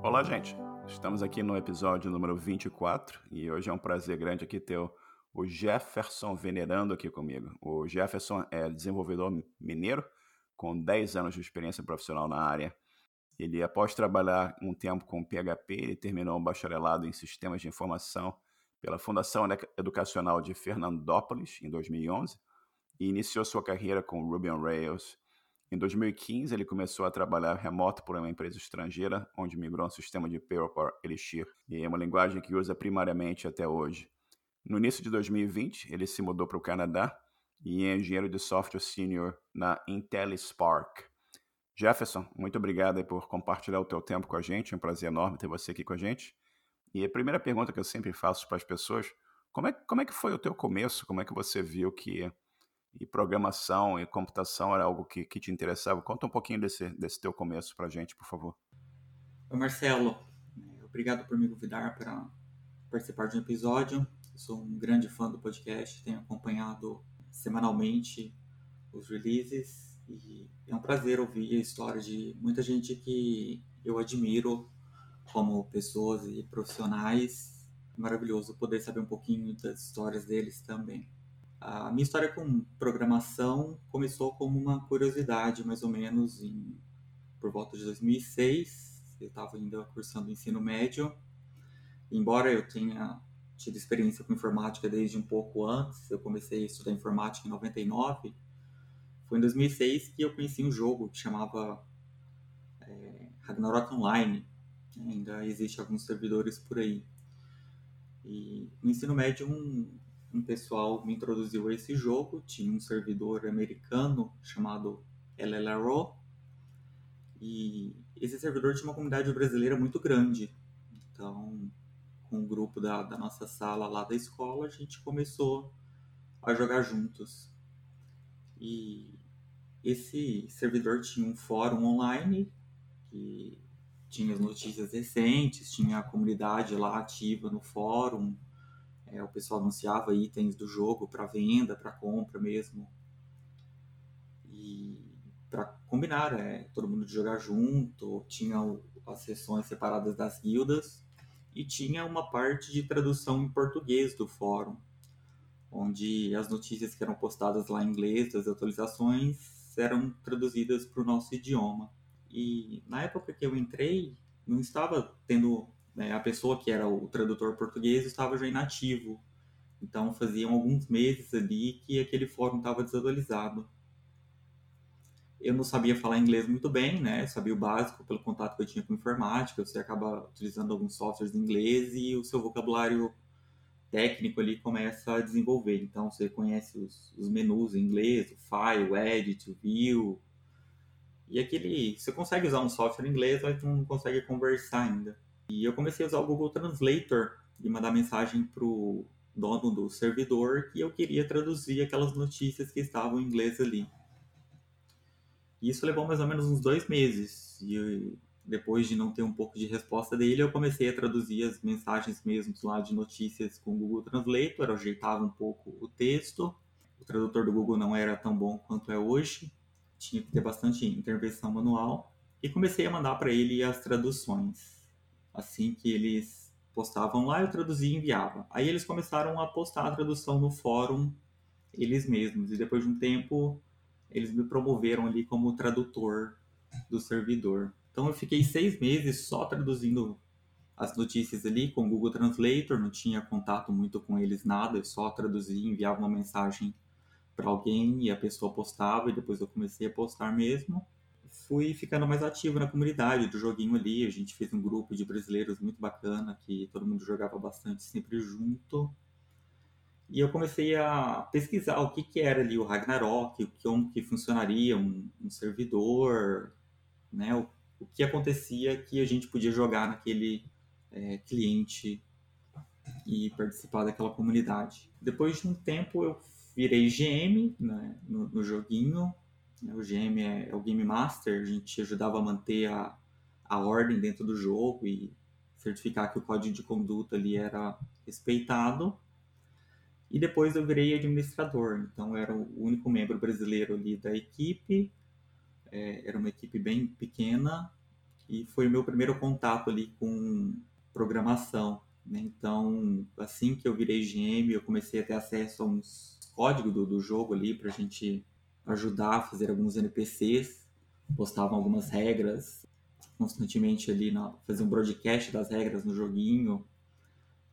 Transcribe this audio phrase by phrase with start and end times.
[0.00, 0.56] Olá, gente.
[0.86, 5.44] Estamos aqui no episódio número 24 e hoje é um prazer grande aqui ter o
[5.44, 7.50] Jefferson venerando aqui comigo.
[7.60, 10.04] O Jefferson é desenvolvedor mineiro
[10.56, 12.72] com 10 anos de experiência profissional na área.
[13.36, 18.36] Ele, após trabalhar um tempo com PHP, ele terminou um bacharelado em Sistemas de Informação
[18.80, 19.46] pela Fundação
[19.76, 22.38] Educacional de Fernandópolis, em 2011,
[23.00, 25.18] e iniciou sua carreira com Ruby on Rails.
[25.70, 30.26] Em 2015, ele começou a trabalhar remoto por uma empresa estrangeira, onde migrou um sistema
[30.26, 34.08] de payroll para Elixir, e é uma linguagem que usa primariamente até hoje.
[34.64, 37.14] No início de 2020, ele se mudou para o Canadá
[37.62, 41.04] e é engenheiro de software senior na IntelliSpark.
[41.76, 45.36] Jefferson, muito obrigado por compartilhar o teu tempo com a gente, é um prazer enorme
[45.36, 46.34] ter você aqui com a gente.
[46.94, 49.12] E a primeira pergunta que eu sempre faço para as pessoas,
[49.52, 51.06] como é, como é que foi o teu começo?
[51.06, 52.32] Como é que você viu que
[53.00, 56.02] e programação e computação era algo que, que te interessava?
[56.02, 58.56] Conta um pouquinho desse, desse teu começo para gente, por favor.
[59.50, 60.16] Marcelo.
[60.84, 62.28] Obrigado por me convidar para
[62.90, 64.06] participar de um episódio.
[64.34, 68.34] Sou um grande fã do podcast, tenho acompanhado semanalmente
[68.92, 74.70] os releases e é um prazer ouvir a história de muita gente que eu admiro
[75.32, 77.66] como pessoas e profissionais.
[77.96, 81.08] É maravilhoso poder saber um pouquinho das histórias deles também.
[81.60, 86.78] A minha história com programação começou como uma curiosidade, mais ou menos em,
[87.40, 89.16] por volta de 2006.
[89.20, 91.12] Eu estava ainda cursando ensino médio.
[92.10, 93.20] Embora eu tenha
[93.56, 98.34] tido experiência com informática desde um pouco antes, eu comecei a estudar informática em 99.
[99.26, 101.84] Foi em 2006 que eu conheci um jogo que chamava
[102.80, 104.46] é, Ragnarok Online,
[105.06, 107.04] Ainda existe alguns servidores por aí.
[108.24, 109.88] E no ensino médio, um,
[110.32, 112.42] um pessoal me introduziu a esse jogo.
[112.46, 115.02] Tinha um servidor americano chamado
[115.38, 116.14] LLRO.
[117.40, 120.54] E esse servidor tinha uma comunidade brasileira muito grande.
[121.12, 121.70] Então,
[122.28, 125.72] com o grupo da, da nossa sala lá da escola, a gente começou
[126.42, 127.52] a jogar juntos.
[128.60, 129.18] E
[129.82, 132.52] esse servidor tinha um fórum online
[133.10, 133.56] que
[134.08, 138.36] tinha as notícias recentes, tinha a comunidade lá ativa no fórum,
[139.12, 142.88] é, o pessoal anunciava itens do jogo para venda, para compra mesmo.
[144.50, 144.98] E
[145.50, 148.56] para combinar, é, todo mundo jogar junto, tinha
[149.06, 151.04] as sessões separadas das guildas
[151.54, 154.76] e tinha uma parte de tradução em português do fórum,
[155.70, 161.04] onde as notícias que eram postadas lá em inglês, das atualizações, eram traduzidas para o
[161.04, 161.90] nosso idioma.
[162.30, 165.68] E na época que eu entrei, não estava tendo.
[165.98, 169.20] Né, a pessoa que era o tradutor português estava já inativo.
[169.82, 173.68] Então faziam alguns meses ali que aquele fórum estava desatualizado.
[175.40, 177.26] Eu não sabia falar inglês muito bem, né?
[177.26, 179.64] sabia o básico pelo contato que eu tinha com informática.
[179.64, 183.12] Você acaba utilizando alguns softwares em inglês e o seu vocabulário
[183.90, 185.82] técnico ali começa a desenvolver.
[185.82, 190.22] Então você conhece os, os menus em inglês, o file, o edit, o view,
[191.28, 191.98] e aquele.
[191.98, 195.18] Você consegue usar um software em inglês, mas não consegue conversar ainda.
[195.48, 200.70] E eu comecei a usar o Google Translator e mandar mensagem pro dono do servidor
[200.70, 203.88] que eu queria traduzir aquelas notícias que estavam em inglês ali.
[205.60, 207.60] E isso levou mais ou menos uns dois meses.
[207.62, 211.62] E depois de não ter um pouco de resposta dele, eu comecei a traduzir as
[211.62, 216.54] mensagens mesmo lá de notícias com o Google Translator, ajeitava um pouco o texto.
[217.00, 219.52] O tradutor do Google não era tão bom quanto é hoje,
[219.98, 224.77] tinha que ter bastante intervenção manual e comecei a mandar para ele as traduções.
[225.38, 228.44] Assim que eles postavam lá, eu traduzia e enviava.
[228.50, 231.12] Aí eles começaram a postar a tradução no fórum
[231.72, 233.62] eles mesmos e depois de um tempo
[234.10, 236.36] eles me promoveram ali como tradutor
[236.90, 237.72] do servidor.
[237.92, 240.18] Então eu fiquei seis meses só traduzindo
[240.76, 244.84] as notícias ali com o Google Translator, não tinha contato muito com eles nada, eu
[244.84, 246.74] só traduzia, enviava uma mensagem
[247.36, 250.84] para alguém e a pessoa postava e depois eu comecei a postar mesmo.
[251.30, 254.06] Fui ficando mais ativo na comunidade do joguinho ali.
[254.06, 258.20] A gente fez um grupo de brasileiros muito bacana que todo mundo jogava bastante sempre
[258.20, 258.90] junto.
[260.10, 264.76] E eu comecei a pesquisar o que, que era ali o Ragnarok, como que funcionaria
[264.76, 266.54] um, um servidor,
[267.12, 267.34] né?
[267.34, 267.46] O,
[267.78, 270.44] o, que acontecia que a gente podia jogar naquele
[270.90, 272.02] é, cliente
[273.06, 274.90] e participar daquela comunidade.
[275.00, 276.18] Depois de um tempo eu
[276.56, 279.14] virei GM né, no, no, joguinho.
[279.62, 282.96] O GM é, é, o Game Master, a gente ajudava a manter a,
[283.44, 285.12] a ordem dentro do jogo e
[285.56, 287.76] certificar que o código de conduta ali era
[288.06, 288.96] respeitado.
[290.10, 294.90] E depois eu virei administrador, então era o único membro brasileiro ali da equipe.
[295.70, 297.70] É, era uma equipe bem pequena
[298.28, 300.54] e foi o meu primeiro contato ali com
[300.94, 301.82] programação.
[302.06, 302.20] Né?
[302.20, 306.86] Então, assim que eu virei GM, eu comecei a ter acesso a uns códigos do,
[306.86, 308.24] do jogo ali para a gente
[308.68, 310.66] ajudar a fazer alguns NPCs,
[311.16, 312.66] postavam algumas regras
[313.16, 316.64] constantemente ali, na, fazer um broadcast das regras no joguinho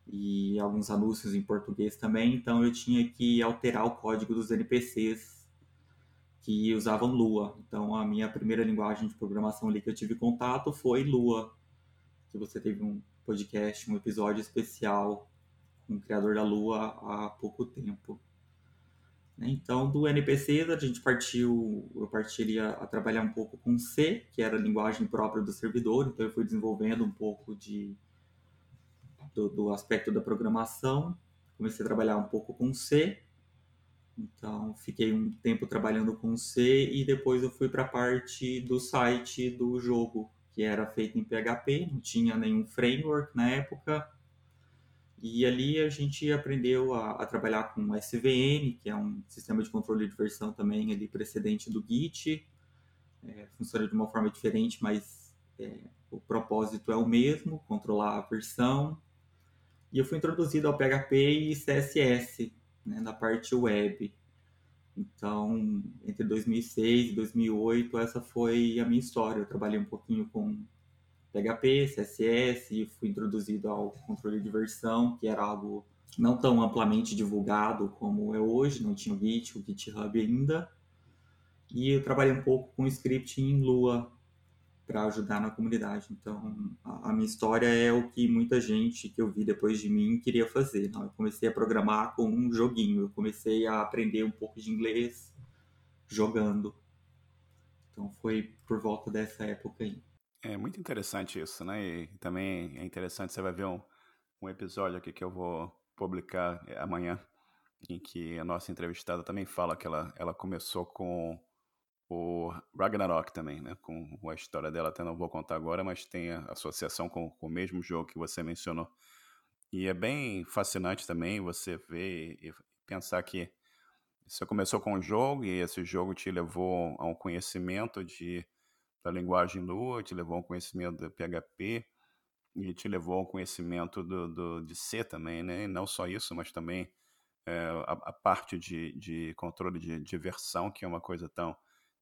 [0.06, 5.44] e alguns anúncios em português também, então eu tinha que alterar o código dos NPCs
[6.42, 7.58] que usavam Lua.
[7.66, 11.52] Então a minha primeira linguagem de programação ali que eu tive contato foi Lua,
[12.30, 15.28] que você teve um podcast, um episódio especial
[15.88, 18.20] com o criador da Lua há pouco tempo.
[19.38, 24.40] Então, do NPC, a gente partiu, eu partiria a trabalhar um pouco com C, que
[24.40, 27.94] era a linguagem própria do servidor, então eu fui desenvolvendo um pouco de,
[29.34, 31.16] do, do aspecto da programação,
[31.58, 33.22] comecei a trabalhar um pouco com C,
[34.16, 38.80] então fiquei um tempo trabalhando com C e depois eu fui para a parte do
[38.80, 44.10] site do jogo, que era feito em PHP, não tinha nenhum framework na época,
[45.22, 49.70] e ali a gente aprendeu a, a, trabalhar com SVN, que é um sistema de
[49.70, 52.46] controle de versão também ali precedente do Git.
[53.24, 55.80] É, funciona de uma forma diferente, mas é,
[56.10, 59.00] o propósito é o mesmo, controlar a versão.
[59.92, 62.52] E eu fui introduzido ao PHP e CSS,
[62.84, 64.14] né, na parte web.
[64.96, 69.40] Então, entre 2006 e 2008, essa foi a minha história.
[69.40, 70.64] Eu trabalhei um pouquinho com
[71.42, 75.86] PHP, CSS, fui introduzido ao controle de versão, que era algo
[76.18, 80.70] não tão amplamente divulgado como é hoje, não tinha o Git, o GitHub ainda.
[81.70, 84.10] E eu trabalhei um pouco com script em Lua
[84.86, 86.06] para ajudar na comunidade.
[86.10, 90.20] Então, a, minha história é o que muita gente que eu vi depois de mim
[90.20, 90.90] queria fazer.
[90.94, 95.34] Eu comecei a programar com um joguinho, eu comecei a aprender um pouco de inglês
[96.06, 96.74] jogando.
[97.92, 100.00] Então, foi por volta dessa época aí.
[100.48, 101.82] É muito interessante isso, né?
[101.82, 103.80] E também é interessante, você vai ver um,
[104.40, 107.20] um episódio aqui que eu vou publicar é, amanhã,
[107.88, 111.36] em que a nossa entrevistada também fala que ela, ela começou com
[112.08, 113.76] o Ragnarok também, né?
[113.82, 117.48] Com a história dela, até não vou contar agora, mas tem a associação com, com
[117.48, 118.88] o mesmo jogo que você mencionou.
[119.72, 122.54] E é bem fascinante também você ver e
[122.86, 123.52] pensar que
[124.24, 128.46] você começou com um jogo e esse jogo te levou a um conhecimento de
[129.06, 131.86] da linguagem Lua, te levou ao conhecimento do PHP
[132.56, 135.62] e te levou ao conhecimento do, do, de C também, né?
[135.62, 136.90] E não só isso, mas também
[137.46, 137.56] é,
[137.86, 141.56] a, a, parte de, de controle de, de versão, que é uma coisa tão,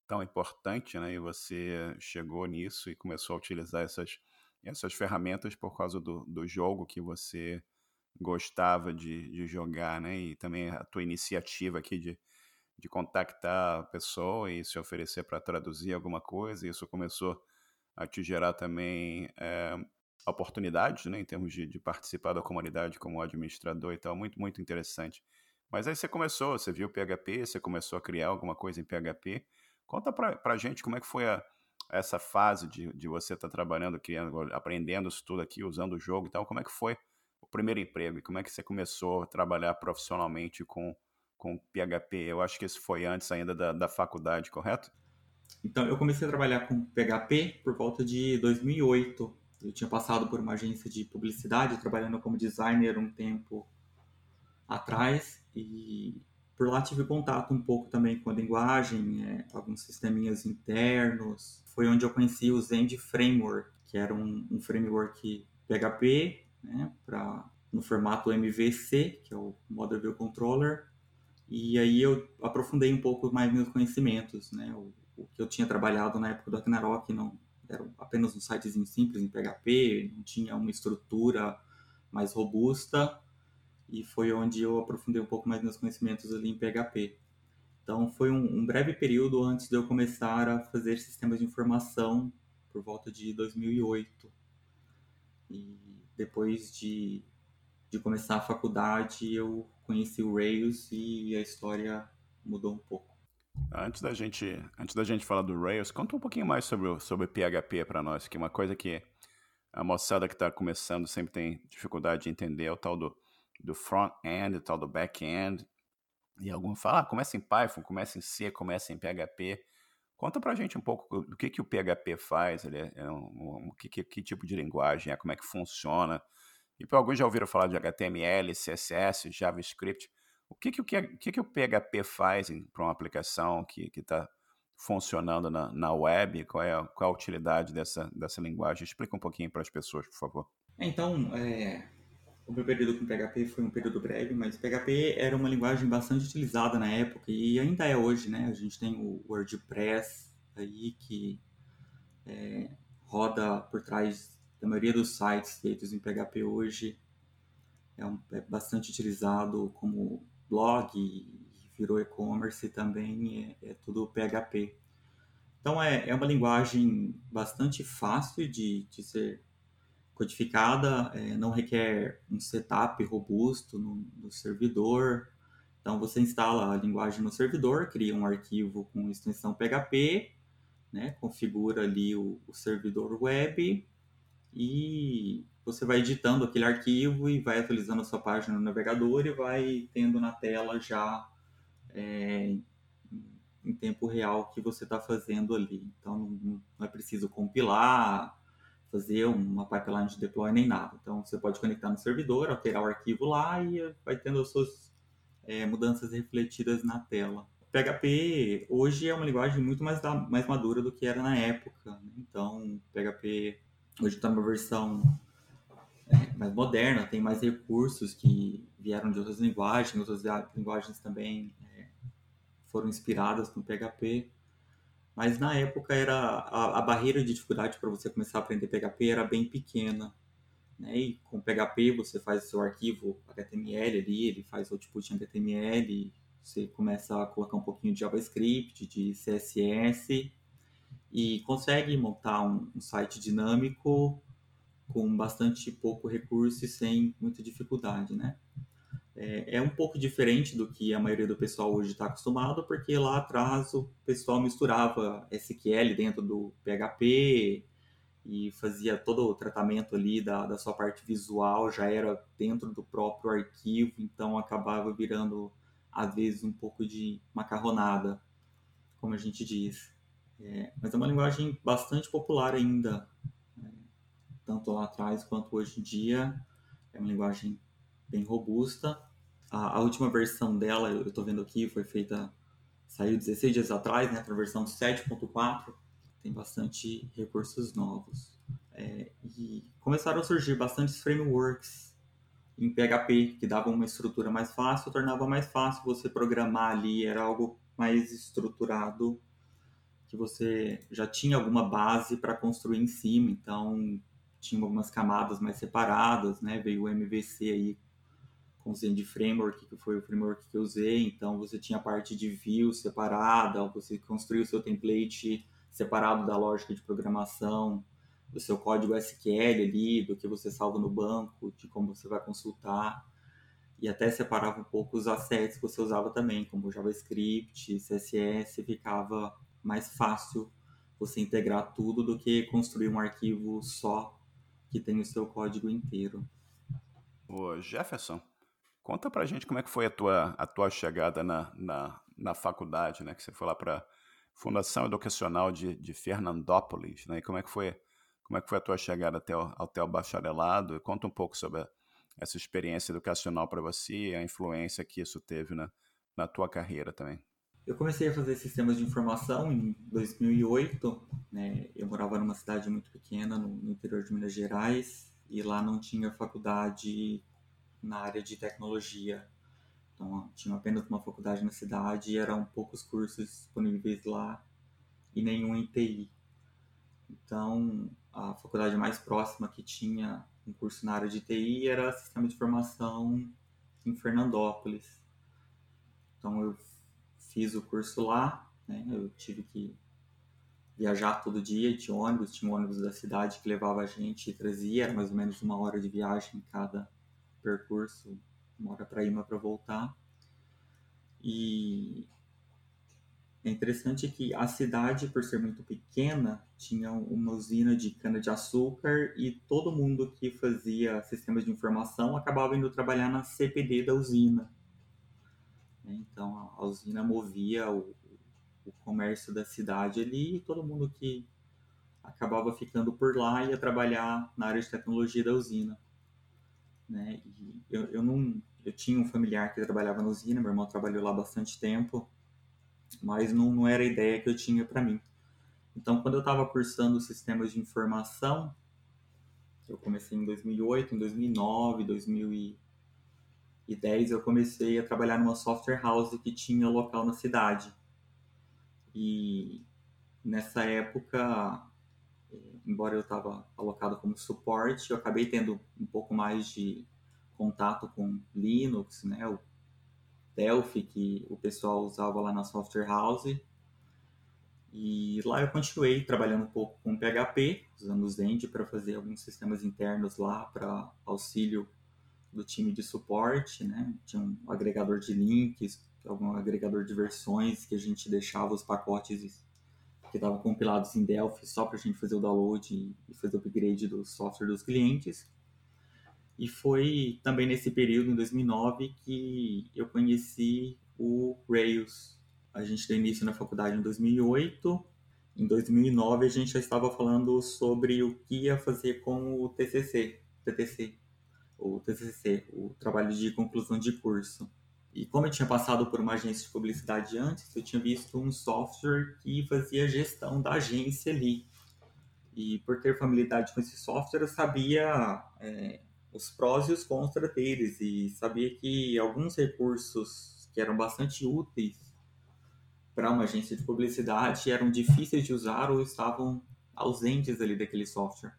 [0.07, 1.13] tão importante, né?
[1.13, 4.19] E você chegou nisso e começou a utilizar essas,
[4.63, 7.63] essas ferramentas por causa do, do jogo que você
[8.19, 10.17] gostava de, de jogar, né?
[10.17, 12.19] E também a tua iniciativa aqui de
[12.79, 16.69] de contactar a pessoa e se oferecer para traduzir alguma coisa.
[16.69, 17.41] Isso começou
[17.97, 19.77] a te gerar também é,
[20.27, 24.61] oportunidades, né, em termos de, de, participar da comunidade como administrador e tal, muito, muito
[24.61, 25.23] interessante.
[25.71, 29.45] Mas aí você começou, você viu PHP, você começou a criar alguma coisa em PHP.
[29.87, 31.43] Conta para a gente como é que foi a,
[31.91, 36.01] essa fase de, de você estar tá trabalhando, criando, aprendendo isso tudo aqui, usando o
[36.01, 36.47] jogo e tal.
[36.47, 36.97] Como é que foi
[37.41, 40.95] o primeiro emprego e como é que você começou a trabalhar profissionalmente com
[41.45, 42.17] com PHP.
[42.17, 44.91] Eu acho que isso foi antes ainda da, da faculdade, correto?
[45.63, 49.37] Então, eu comecei a trabalhar com PHP por volta de 2008.
[49.63, 53.69] Eu tinha passado por uma agência de publicidade, trabalhando como designer um tempo
[54.67, 56.19] atrás, e
[56.57, 61.63] por lá tive contato um pouco também com a linguagem, é, alguns sisteminhas internos.
[61.75, 67.45] Foi onde eu conheci o Zend Framework, que era um, um framework PHP, né, pra,
[67.71, 70.94] no formato MVC, que é o Model View Controller,
[71.49, 74.75] e aí eu aprofundei um pouco mais meus conhecimentos, né?
[74.75, 78.87] O, o que eu tinha trabalhado na época do Ragnarok não era apenas um sitezinho
[78.87, 81.59] simples em PHP, não tinha uma estrutura
[82.11, 83.19] mais robusta
[83.89, 87.17] e foi onde eu aprofundei um pouco mais meus conhecimentos ali em PHP.
[87.83, 92.33] Então foi um, um breve período antes de eu começar a fazer sistemas de informação
[92.73, 94.33] por volta de 2008.
[95.51, 95.79] E
[96.17, 97.23] depois de,
[97.91, 102.09] de começar a faculdade eu conheci o Rails e a história
[102.45, 103.15] mudou um pouco.
[103.73, 107.27] Antes da gente, antes da gente falar do Rails, conta um pouquinho mais sobre sobre
[107.27, 109.03] PHP para nós, que é uma coisa que
[109.73, 113.17] a moçada que está começando sempre tem dificuldade de entender, é o tal do,
[113.61, 115.67] do front-end, o tal do back-end.
[116.41, 119.65] E alguns falam, ah, começa em Python, começa em C, começa em PHP.
[120.17, 123.69] Conta pra gente um pouco do que, que o PHP faz, ele é, é um,
[123.69, 126.23] um, que, que, que, tipo de linguagem é, como é que funciona,
[126.79, 130.11] e para alguns já ouviram falar de HTML, CSS, JavaScript.
[130.49, 134.29] O que, que, o, que, que, que o PHP faz para uma aplicação que está
[134.77, 136.45] funcionando na, na web?
[136.45, 138.85] Qual é, a, é a utilidade dessa, dessa linguagem?
[138.85, 140.47] Explica um pouquinho para as pessoas, por favor.
[140.79, 141.89] Então, é,
[142.47, 146.27] o meu período com PHP foi um período breve, mas PHP era uma linguagem bastante
[146.27, 148.49] utilizada na época e ainda é hoje, né?
[148.51, 151.41] A gente tem o WordPress aí que
[152.27, 152.71] é,
[153.05, 156.99] roda por trás da maioria dos sites feitos em PHP hoje.
[157.99, 160.91] É, um, é bastante utilizado como blog,
[161.79, 164.75] virou e-commerce também, é, é, tudo PHP.
[165.61, 169.43] Então é, é uma linguagem bastante fácil de, de ser
[170.15, 175.29] codificada, é, não requer um setup robusto no, no, servidor.
[175.81, 180.33] Então você instala a linguagem no servidor, cria um arquivo com extensão PHP,
[180.91, 183.87] né, configura ali o, o servidor web
[184.55, 189.33] e você vai editando aquele arquivo e vai atualizando a sua página no navegador e
[189.33, 191.27] vai tendo na tela já
[191.95, 192.57] é,
[193.65, 195.87] em tempo real o que você está fazendo ali.
[195.99, 198.39] Então não, não, é preciso compilar,
[198.93, 200.99] fazer uma pipeline de deploy nem nada.
[201.01, 204.95] Então você pode conectar no servidor, alterar o arquivo lá e vai tendo as suas
[205.47, 207.47] é, mudanças refletidas na tela.
[207.73, 211.91] PHP hoje é uma linguagem muito mais, mais madura do que era na época.
[211.91, 211.99] Né?
[212.19, 213.59] Então PHP
[214.01, 215.03] hoje está numa versão
[216.09, 220.23] é, mais moderna, tem mais recursos que vieram de outras linguagens, outras
[220.55, 221.53] linguagens também
[222.75, 224.29] foram inspiradas no PHP.
[225.15, 229.11] Mas na época era a, a barreira de dificuldade para você começar a aprender PHP
[229.11, 230.13] era bem pequena.
[230.77, 230.99] Né?
[230.99, 236.13] E com PHP você faz o seu arquivo HTML ali, ele faz output em HTML,
[236.43, 240.33] você começa a colocar um pouquinho de JavaScript, de CSS
[241.15, 244.21] e consegue montar um, um site dinâmico
[244.89, 248.37] com bastante pouco recurso e sem muita dificuldade, né?
[249.17, 252.99] é, é, um pouco diferente do que a maioria do pessoal hoje está acostumado, porque
[252.99, 257.65] lá atrás o pessoal misturava SQL dentro do PHP
[258.27, 262.83] e fazia todo o tratamento ali da, da sua parte visual, já era dentro do
[262.83, 265.53] próprio arquivo, então acabava virando,
[265.93, 268.21] às vezes, um pouco de macarronada,
[269.01, 269.94] como a gente diz.
[270.41, 273.09] É, mas é uma linguagem bastante popular ainda,
[273.57, 273.73] né?
[274.45, 276.39] tanto lá atrás quanto hoje em dia.
[276.93, 277.59] É uma linguagem
[278.09, 279.01] bem robusta.
[279.51, 282.33] A, a última versão dela, eu estou vendo aqui, foi feita,
[282.87, 285.75] saiu 16 dias atrás, né, a versão 7.4,
[286.23, 288.39] tem bastante recursos novos.
[288.73, 291.95] É, e começaram a surgir bastantes frameworks
[292.59, 297.23] em PHP que davam uma estrutura mais fácil, tornava mais fácil você programar ali, era
[297.23, 299.21] algo mais estruturado,
[300.15, 304.01] que você já tinha alguma base para construir em cima, então
[304.41, 306.61] tinha algumas camadas mais separadas, né?
[306.61, 307.79] Veio o MVC aí
[308.59, 311.05] com o Zen Framework, que foi o framework que eu usei.
[311.05, 316.37] Então, você tinha a parte de view separada, você construiu o seu template separado da
[316.37, 317.85] lógica de programação,
[318.29, 322.21] do seu código SQL ali, do que você salva no banco, de como você vai
[322.25, 323.05] consultar.
[323.81, 329.35] E até separava um pouco os assets que você usava também, como JavaScript, CSS, ficava
[329.65, 330.53] mais fácil
[330.99, 334.19] você integrar tudo do que construir um arquivo só
[334.71, 336.29] que tem o seu código inteiro.
[337.29, 338.21] Ô Jefferson,
[338.85, 342.35] Conta pra gente como é que foi a tua, a tua chegada na, na, na
[342.35, 343.15] faculdade, né?
[343.15, 343.83] Que você foi lá para
[344.35, 347.17] Fundação Educacional de, de Fernandópolis, né?
[347.17, 347.75] E como é que foi,
[348.23, 350.79] como é que foi a tua chegada até o, até o bacharelado?
[350.81, 351.67] Conta um pouco sobre
[352.21, 355.73] essa experiência educacional para você e a influência que isso teve na,
[356.15, 357.19] na tua carreira também.
[357.67, 361.03] Eu comecei a fazer sistemas de informação em 2008.
[361.33, 361.71] Né?
[361.75, 366.13] Eu morava numa cidade muito pequena, no, interior de Minas Gerais, e lá não tinha
[366.13, 367.23] faculdade
[367.83, 369.27] na área de tecnologia.
[369.95, 374.45] Então, tinha apenas uma faculdade na cidade e eram poucos cursos disponíveis lá
[375.15, 376.11] e nenhum em TI.
[377.09, 382.29] Então, a faculdade mais próxima que tinha um curso na área de TI era Sistema
[382.29, 383.27] de Informação
[383.87, 385.01] em Fernandópolis.
[386.19, 386.55] Então, eu
[387.35, 388.87] fiz o curso lá, né?
[388.91, 389.77] eu tive que
[390.79, 394.33] viajar todo dia de ônibus, tinha um ônibus da cidade que levava a gente e
[394.33, 396.89] trazia, era mais ou menos uma hora de viagem cada
[397.43, 398.17] percurso,
[398.59, 399.95] uma hora para ir, uma para voltar.
[401.23, 402.07] E
[403.45, 409.33] é interessante que a cidade, por ser muito pequena, tinha uma usina de cana-de-açúcar e
[409.33, 414.51] todo mundo que fazia sistemas de informação acabava indo trabalhar na CPD da usina.
[415.85, 417.95] Então a usina movia o,
[418.65, 421.27] o comércio da cidade ali e todo mundo que
[422.03, 425.79] acabava ficando por lá ia trabalhar na área de tecnologia da usina
[426.89, 427.23] né?
[427.25, 431.03] E eu, eu não, eu tinha um familiar que trabalhava na usina, meu irmão trabalhou
[431.03, 432.09] lá bastante tempo
[433.03, 435.01] mas não, não era a ideia que eu tinha para mim.
[435.77, 438.55] Então, quando eu estava cursando sistemas de informação,
[439.69, 441.85] eu comecei em 2008, em 2009,
[443.67, 447.73] 2010, eu comecei a trabalhar numa software house que tinha local na cidade.
[448.95, 449.65] E
[450.25, 451.67] nessa época,
[452.67, 456.87] embora eu estava alocado como suporte, eu acabei tendo um pouco mais de
[457.35, 459.39] contato com Linux, né, o
[460.37, 463.37] Delphi que o pessoal usava lá na software house.
[464.73, 469.21] E lá eu continuei trabalhando um pouco com PHP, usando o Zend para fazer alguns
[469.21, 471.69] sistemas internos lá para auxílio
[472.35, 473.95] do time de suporte, né?
[474.05, 479.45] Tinha um agregador de links, algum agregador de versões que a gente deixava os pacotes
[480.11, 483.41] que estavam compilados em Delphi só para a gente fazer o download e fazer o
[483.41, 485.29] upgrade do software dos clientes.
[486.39, 492.17] E foi também nesse período, em 2009, que eu conheci o Rails.
[492.53, 494.85] A gente deu início na faculdade em 2008.
[495.37, 500.21] Em 2009, a gente já estava falando sobre o que ia fazer com o TCC,
[500.45, 500.95] TTC,
[501.65, 504.51] o TCC, o trabalho de conclusão de curso.
[504.93, 508.31] E como eu tinha passado por uma agência de publicidade antes, eu tinha visto um
[508.31, 511.47] software que fazia gestão da agência ali.
[512.37, 515.81] E por ter familiaridade com esse software, eu sabia é,
[516.13, 521.77] os prós e os contras deles e sabia que alguns recursos que eram bastante úteis
[522.95, 526.43] para uma agência de publicidade eram difíceis de usar ou estavam
[526.77, 528.37] ausentes ali daquele software.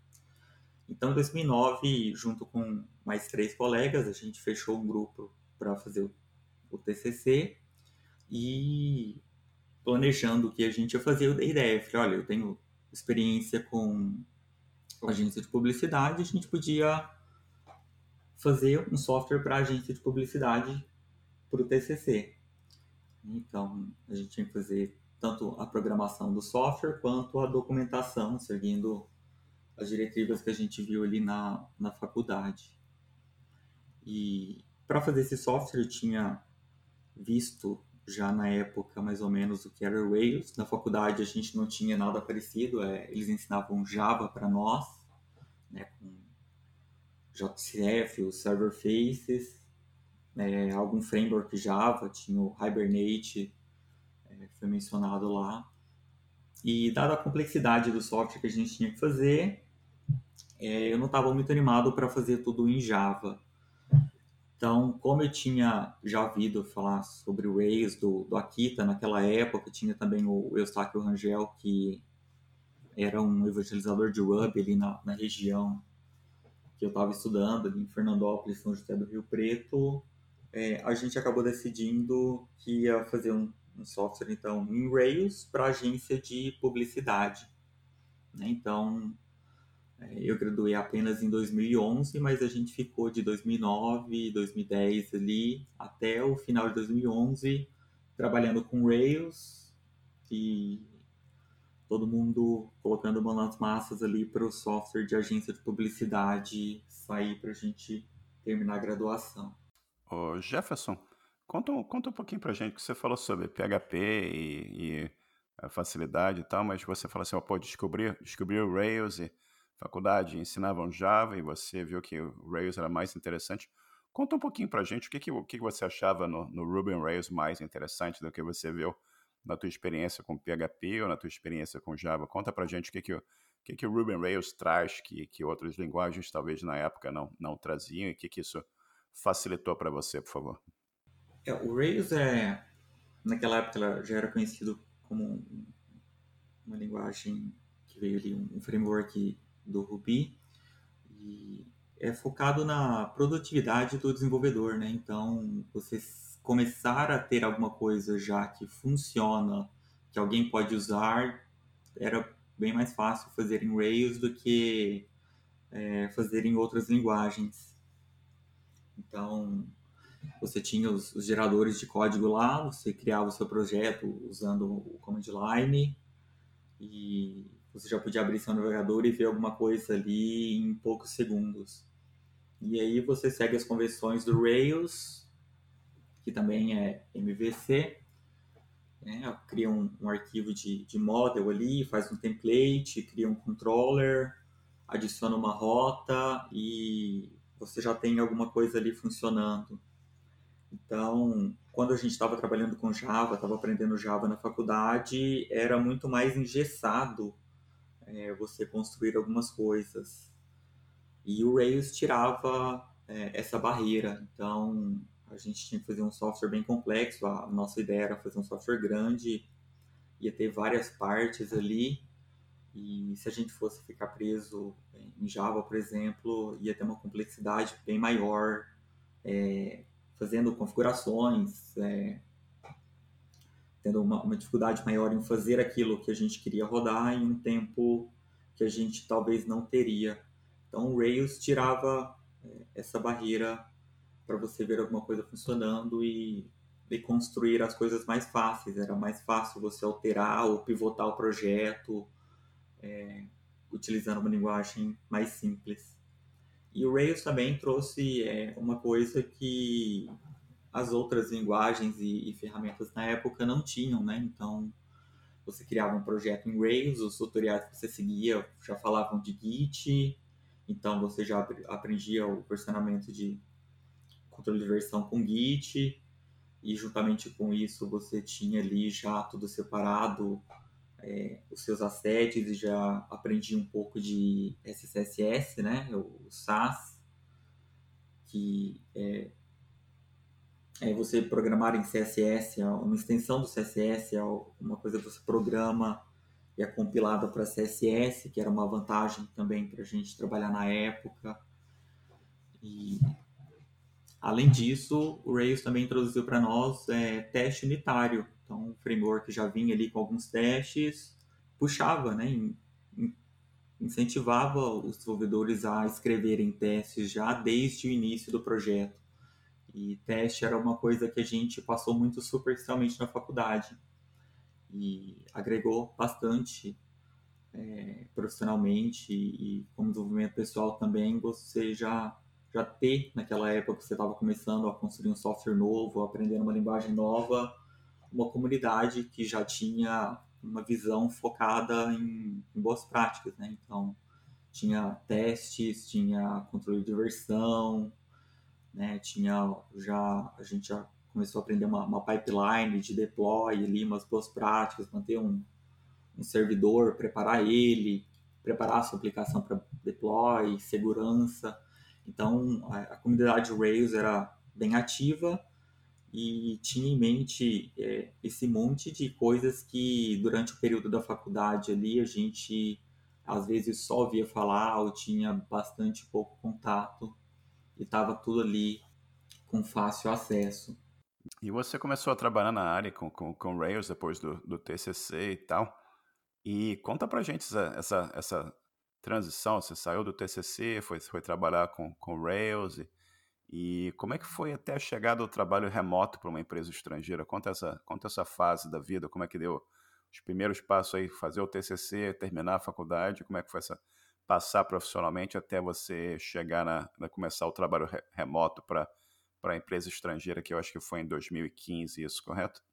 [0.89, 6.09] Então, em 2009, junto com mais três colegas, a gente fechou um grupo para fazer
[6.71, 7.57] o TCC
[8.29, 9.21] e
[9.83, 11.81] planejando o que a gente ia fazer, eu dei ideia.
[11.81, 12.57] Falei, olha, eu tenho
[12.91, 14.17] experiência com
[15.07, 17.07] agência de publicidade, a gente podia
[18.37, 20.85] fazer um software para agência de publicidade
[21.49, 22.35] para o TCC.
[23.23, 29.07] Então, a gente tinha que fazer tanto a programação do software quanto a documentação, seguindo
[29.77, 32.77] as diretivas que a gente viu ali na, na faculdade.
[34.05, 36.41] E para fazer esse software, eu tinha
[37.15, 40.55] visto já na época mais ou menos o que era Rails.
[40.55, 44.85] Na faculdade a gente não tinha nada parecido, é, eles ensinavam Java para nós,
[45.71, 46.15] né, com
[47.33, 49.59] JCF, o Server Faces,
[50.37, 53.53] é, algum framework Java, tinha o Hibernate,
[54.29, 55.69] é, foi mencionado lá.
[56.63, 59.64] E dada a complexidade do software que a gente tinha que fazer,
[60.67, 63.39] é, eu não estava muito animado para fazer tudo em Java.
[64.57, 69.69] Então, como eu tinha já ouvido falar sobre o Rails do, do Akita naquela época,
[69.69, 72.01] tinha também o Eustáquio Rangel, que
[72.95, 75.83] era um evangelizador de Ruby ali na, na região
[76.77, 80.01] que eu estava estudando ali em Fernandópolis, São José do Rio Preto,
[80.51, 85.65] é, a gente acabou decidindo que ia fazer um, um software então em Rails para
[85.65, 87.45] agência de publicidade.
[88.33, 88.47] Né?
[88.49, 89.13] Então,
[90.17, 96.37] eu graduei apenas em 2011, mas a gente ficou de 2009, 2010 ali até o
[96.37, 97.67] final de 2011
[98.15, 99.73] trabalhando com Rails
[100.31, 100.81] e
[101.87, 107.39] todo mundo colocando mão nas massas ali para o software de agência de publicidade sair
[107.39, 108.07] para a gente
[108.43, 109.55] terminar a graduação.
[110.09, 110.97] Ô Jefferson,
[111.45, 115.11] conta, conta um pouquinho para a gente que você falou sobre PHP e, e,
[115.57, 119.31] a facilidade e tal, mas você falou assim, ó, pô, descobrir, descobrir o Rails e
[119.79, 123.69] faculdade ensinavam Java e você viu que o Rails era mais interessante.
[124.11, 126.93] Conta um pouquinho para gente o que, que, o que você achava no, no Ruby
[126.93, 128.95] on Rails mais interessante do que você viu
[129.43, 132.25] na tua experiência com PHP ou na tua experiência com Java.
[132.25, 133.23] Conta pra gente o que, que, o,
[133.63, 137.31] que, que o Ruby on Rails traz que, que outras linguagens talvez na época não,
[137.39, 138.63] não traziam e o que, que isso
[139.13, 140.61] facilitou para você, por favor.
[141.45, 142.65] É, o Rails é,
[143.23, 145.45] naquela época já era conhecido como
[146.65, 147.53] uma linguagem
[147.87, 150.37] que veio ali, um framework do Ruby
[151.09, 151.65] e
[151.99, 154.89] é focado na produtividade do desenvolvedor, né?
[154.89, 156.01] Então, você
[156.43, 159.69] começar a ter alguma coisa já que funciona,
[160.11, 161.43] que alguém pode usar,
[161.95, 165.07] era bem mais fácil fazer em Rails do que
[165.71, 167.75] é, fazer em outras linguagens.
[168.97, 169.65] Então,
[170.39, 174.97] você tinha os, os, geradores de código lá, você criava o seu projeto usando o
[175.01, 175.97] command line
[176.79, 177.45] e
[177.75, 181.85] você já podia abrir seu navegador e ver alguma coisa ali em poucos segundos.
[182.61, 185.25] E aí você segue as convenções do Rails
[186.25, 187.97] que também é MVC.
[189.01, 189.39] Né?
[189.47, 194.33] Cria um, um arquivo de, de model ali, faz um template, cria um controller,
[194.87, 199.79] adiciona uma rota e você já tem alguma coisa ali funcionando.
[200.73, 206.09] Então, quando a gente estava trabalhando com Java, estava aprendendo Java na faculdade, era muito
[206.09, 207.35] mais engessado
[208.07, 210.31] é, você construir algumas coisas.
[211.25, 214.27] E o Rails tirava é, essa barreira.
[214.33, 217.25] Então, a gente tinha que fazer um software bem complexo.
[217.25, 219.47] A nossa ideia era fazer um software grande,
[220.19, 221.99] ia ter várias partes ali.
[222.73, 224.75] E se a gente fosse ficar preso
[225.19, 228.65] em Java, por exemplo, ia ter uma complexidade bem maior,
[229.23, 229.83] é,
[230.17, 232.19] fazendo configurações, é,
[233.85, 237.37] tendo uma, uma, dificuldade maior em fazer aquilo que a gente queria rodar em um
[237.37, 238.11] tempo
[238.55, 240.19] que a gente talvez não teria.
[240.67, 243.63] Então, o Rails tirava é, essa barreira
[244.25, 246.49] para você ver alguma coisa funcionando e,
[246.89, 248.75] e construir as coisas mais fáceis.
[248.75, 252.07] Era mais fácil você alterar ou pivotar o projeto
[252.81, 253.23] é,
[253.71, 255.95] utilizando uma linguagem mais simples.
[256.73, 260.09] E o Rails também trouxe é, uma coisa que
[260.75, 264.17] as outras linguagens e, e, ferramentas na época não tinham, né?
[264.17, 264.73] Então,
[265.45, 270.19] você criava um projeto em Rails, os tutoriais que você seguia já falavam de Git,
[270.67, 273.39] então você já aprendia o versionamento de
[274.29, 276.03] controle de versão com Git,
[276.61, 280.43] e juntamente com isso você tinha ali já tudo separado,
[280.99, 286.99] é, os seus assets e já aprendi um pouco de SCSS, né, o SAS,
[288.25, 289.31] que é,
[290.81, 294.23] é você programar em CSS, é uma extensão do CSS, é
[294.59, 296.01] uma coisa que você programa
[296.57, 300.65] e é compilada para CSS, que era uma vantagem também para a gente trabalhar na
[300.65, 301.37] época.
[302.61, 302.99] E
[304.21, 308.25] além disso, o Rails também introduziu para nós é, teste unitário.
[308.43, 311.17] Então, o framework já vinha ali com alguns testes,
[311.57, 312.51] puxava, né,
[313.79, 319.04] incentivava os desenvolvedores a escreverem testes já desde o início do projeto.
[319.75, 323.77] E teste era uma coisa que a gente passou muito superficialmente na faculdade
[324.73, 326.79] e agregou bastante
[327.53, 332.17] é, profissionalmente e como desenvolvimento pessoal também você já
[332.53, 336.53] já ter naquela época que você estava começando a construir um software novo, aprendendo uma
[336.53, 337.53] linguagem nova,
[338.13, 343.57] uma comunidade que já tinha uma visão focada em, em boas práticas, né?
[343.61, 343.93] Então
[344.53, 347.91] tinha testes, tinha controle de versão,
[348.75, 348.99] né?
[348.99, 354.03] Tinha já a gente já começou a aprender uma, uma pipeline de deploy ali, umas
[354.03, 355.41] boas práticas, manter um,
[356.17, 358.05] um servidor, preparar ele,
[358.43, 361.57] preparar a sua aplicação para deploy, segurança.
[362.05, 365.39] Então, a, a, comunidade Rails era bem ativa
[366.13, 371.71] e tinha em mente é, esse monte de coisas que durante o período da faculdade
[371.71, 372.79] ali a gente
[373.25, 377.15] às vezes só ouvia falar ou tinha bastante pouco contato
[377.77, 378.79] e estava tudo ali
[379.47, 380.77] com fácil acesso.
[381.41, 385.31] E você começou a trabalhar na área com, com, com Rails depois do, do TCC
[385.31, 385.75] e tal.
[386.43, 388.55] E conta pra gente essa, essa, essa
[389.01, 389.59] transição.
[389.59, 392.77] Você saiu do TCC, foi, foi trabalhar com, com Rails.
[392.77, 392.89] E,
[393.51, 397.25] e como é que foi até a chegada do trabalho remoto para uma empresa estrangeira?
[397.25, 399.61] Conta essa, conta essa fase da vida, como é que deu
[400.11, 403.79] os primeiros passos aí, fazer o TCC, terminar a faculdade, como é que foi essa
[404.27, 408.87] passar profissionalmente até você chegar na, na começar o trabalho re, remoto para
[409.45, 412.63] para a empresa estrangeira, que eu acho que foi em 2015, isso, correto?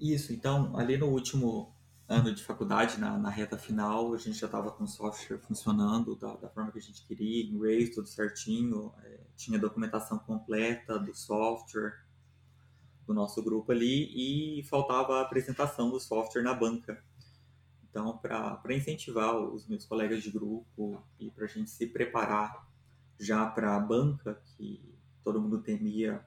[0.00, 1.76] Isso, então, ali no último
[2.08, 6.16] ano de faculdade, na, na reta final, a gente já estava com o software funcionando
[6.16, 10.98] da, da, forma que a gente queria, em Rails, tudo certinho, é, tinha documentação completa
[10.98, 12.02] do software
[13.06, 17.04] do nosso grupo ali e faltava a apresentação do software na banca.
[17.92, 22.66] Então, para incentivar os meus colegas de grupo e para a gente se preparar
[23.20, 26.24] já para a banca, que todo mundo temia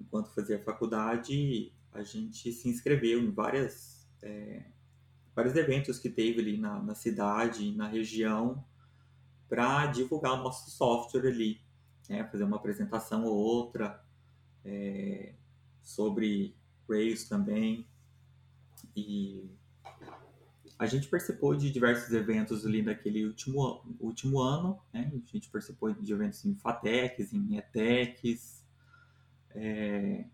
[0.00, 4.64] enquanto fazia faculdade, a gente se inscreveu em várias, é,
[5.32, 8.64] vários eventos que teve ali na, na cidade, na região,
[9.48, 11.60] para divulgar o nosso software ali,
[12.08, 12.24] né?
[12.24, 14.04] fazer uma apresentação ou outra
[14.64, 15.36] é,
[15.80, 16.56] sobre
[16.88, 17.86] Rails também.
[18.96, 19.59] E
[20.80, 25.12] a gente participou de diversos eventos ali naquele último, último ano, né?
[25.12, 28.64] A gente participou de eventos em FATECs, em ETECs,
[29.50, 30.24] é...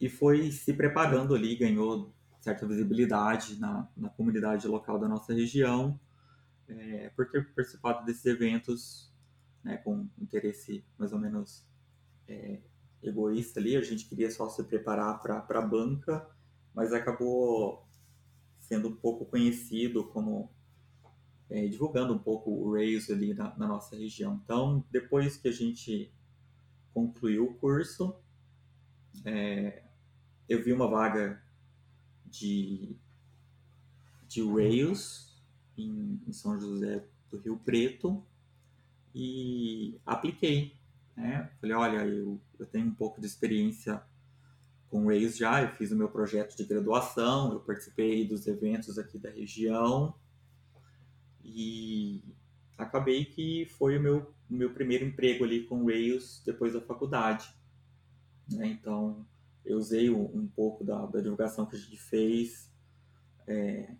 [0.00, 5.98] e foi se preparando ali, ganhou certa visibilidade na, na comunidade local da nossa região,
[6.68, 9.12] é, por ter participado desses eventos
[9.64, 11.66] né, com interesse mais ou menos
[12.28, 12.60] é,
[13.02, 16.24] egoísta ali, a gente queria só se preparar para a banca,
[16.72, 17.87] mas acabou
[18.68, 20.52] sendo pouco conhecido como
[21.48, 24.38] é, divulgando um pouco o Rails ali na, na, nossa região.
[24.44, 26.12] Então, depois que a gente
[26.92, 28.14] concluiu o curso,
[29.24, 29.82] é,
[30.46, 31.42] eu vi uma vaga
[32.26, 32.94] de,
[34.28, 35.42] de Rails
[35.74, 38.22] em, em São José do Rio Preto
[39.14, 40.76] e apliquei.
[41.16, 41.50] Né?
[41.58, 44.02] Falei, olha, eu, eu tenho um pouco de experiência
[44.90, 49.18] com Rails já, eu fiz o meu projeto de graduação, eu participei dos eventos aqui
[49.18, 50.14] da região
[51.44, 52.22] e
[52.76, 57.48] acabei que foi o meu, o meu primeiro emprego ali com Rails depois da faculdade.
[58.50, 58.68] Né?
[58.68, 59.26] Então,
[59.64, 62.72] eu usei um, um pouco da, da, divulgação que a gente fez
[63.46, 63.94] é,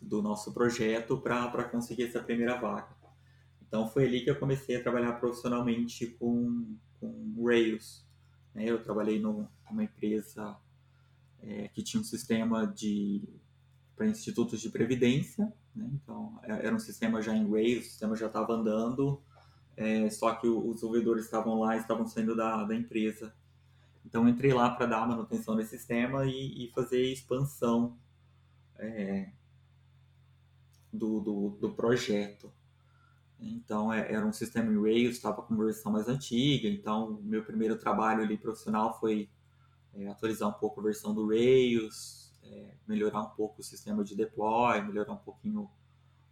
[0.00, 2.96] do nosso projeto para conseguir essa primeira vaga.
[3.66, 8.07] Então, foi ali que eu comecei a trabalhar profissionalmente com, com Rails.
[8.54, 8.64] Né?
[8.64, 9.48] Eu trabalhei numa
[9.82, 10.56] empresa
[11.40, 13.22] é, que tinha um sistema de
[13.96, 15.90] para institutos de previdência, né?
[15.92, 19.20] então é, era um sistema já em Rails, o sistema já estava andando,
[19.76, 23.34] é, só que os desenvolvedores estavam lá, estavam saindo da, da empresa.
[24.04, 27.98] Então entrei lá para dar manutenção nesse sistema e, e fazer expansão
[28.78, 29.30] é,
[30.92, 32.52] do, do, do, projeto.
[33.40, 37.76] Então é, era um sistema em Rails, estava com versão mais antiga, então meu primeiro
[37.76, 39.28] trabalho ali profissional foi
[39.94, 44.16] é, atualizar um pouco a versão do Rails, é, melhorar um pouco o sistema de
[44.16, 45.70] deploy, melhorar um pouquinho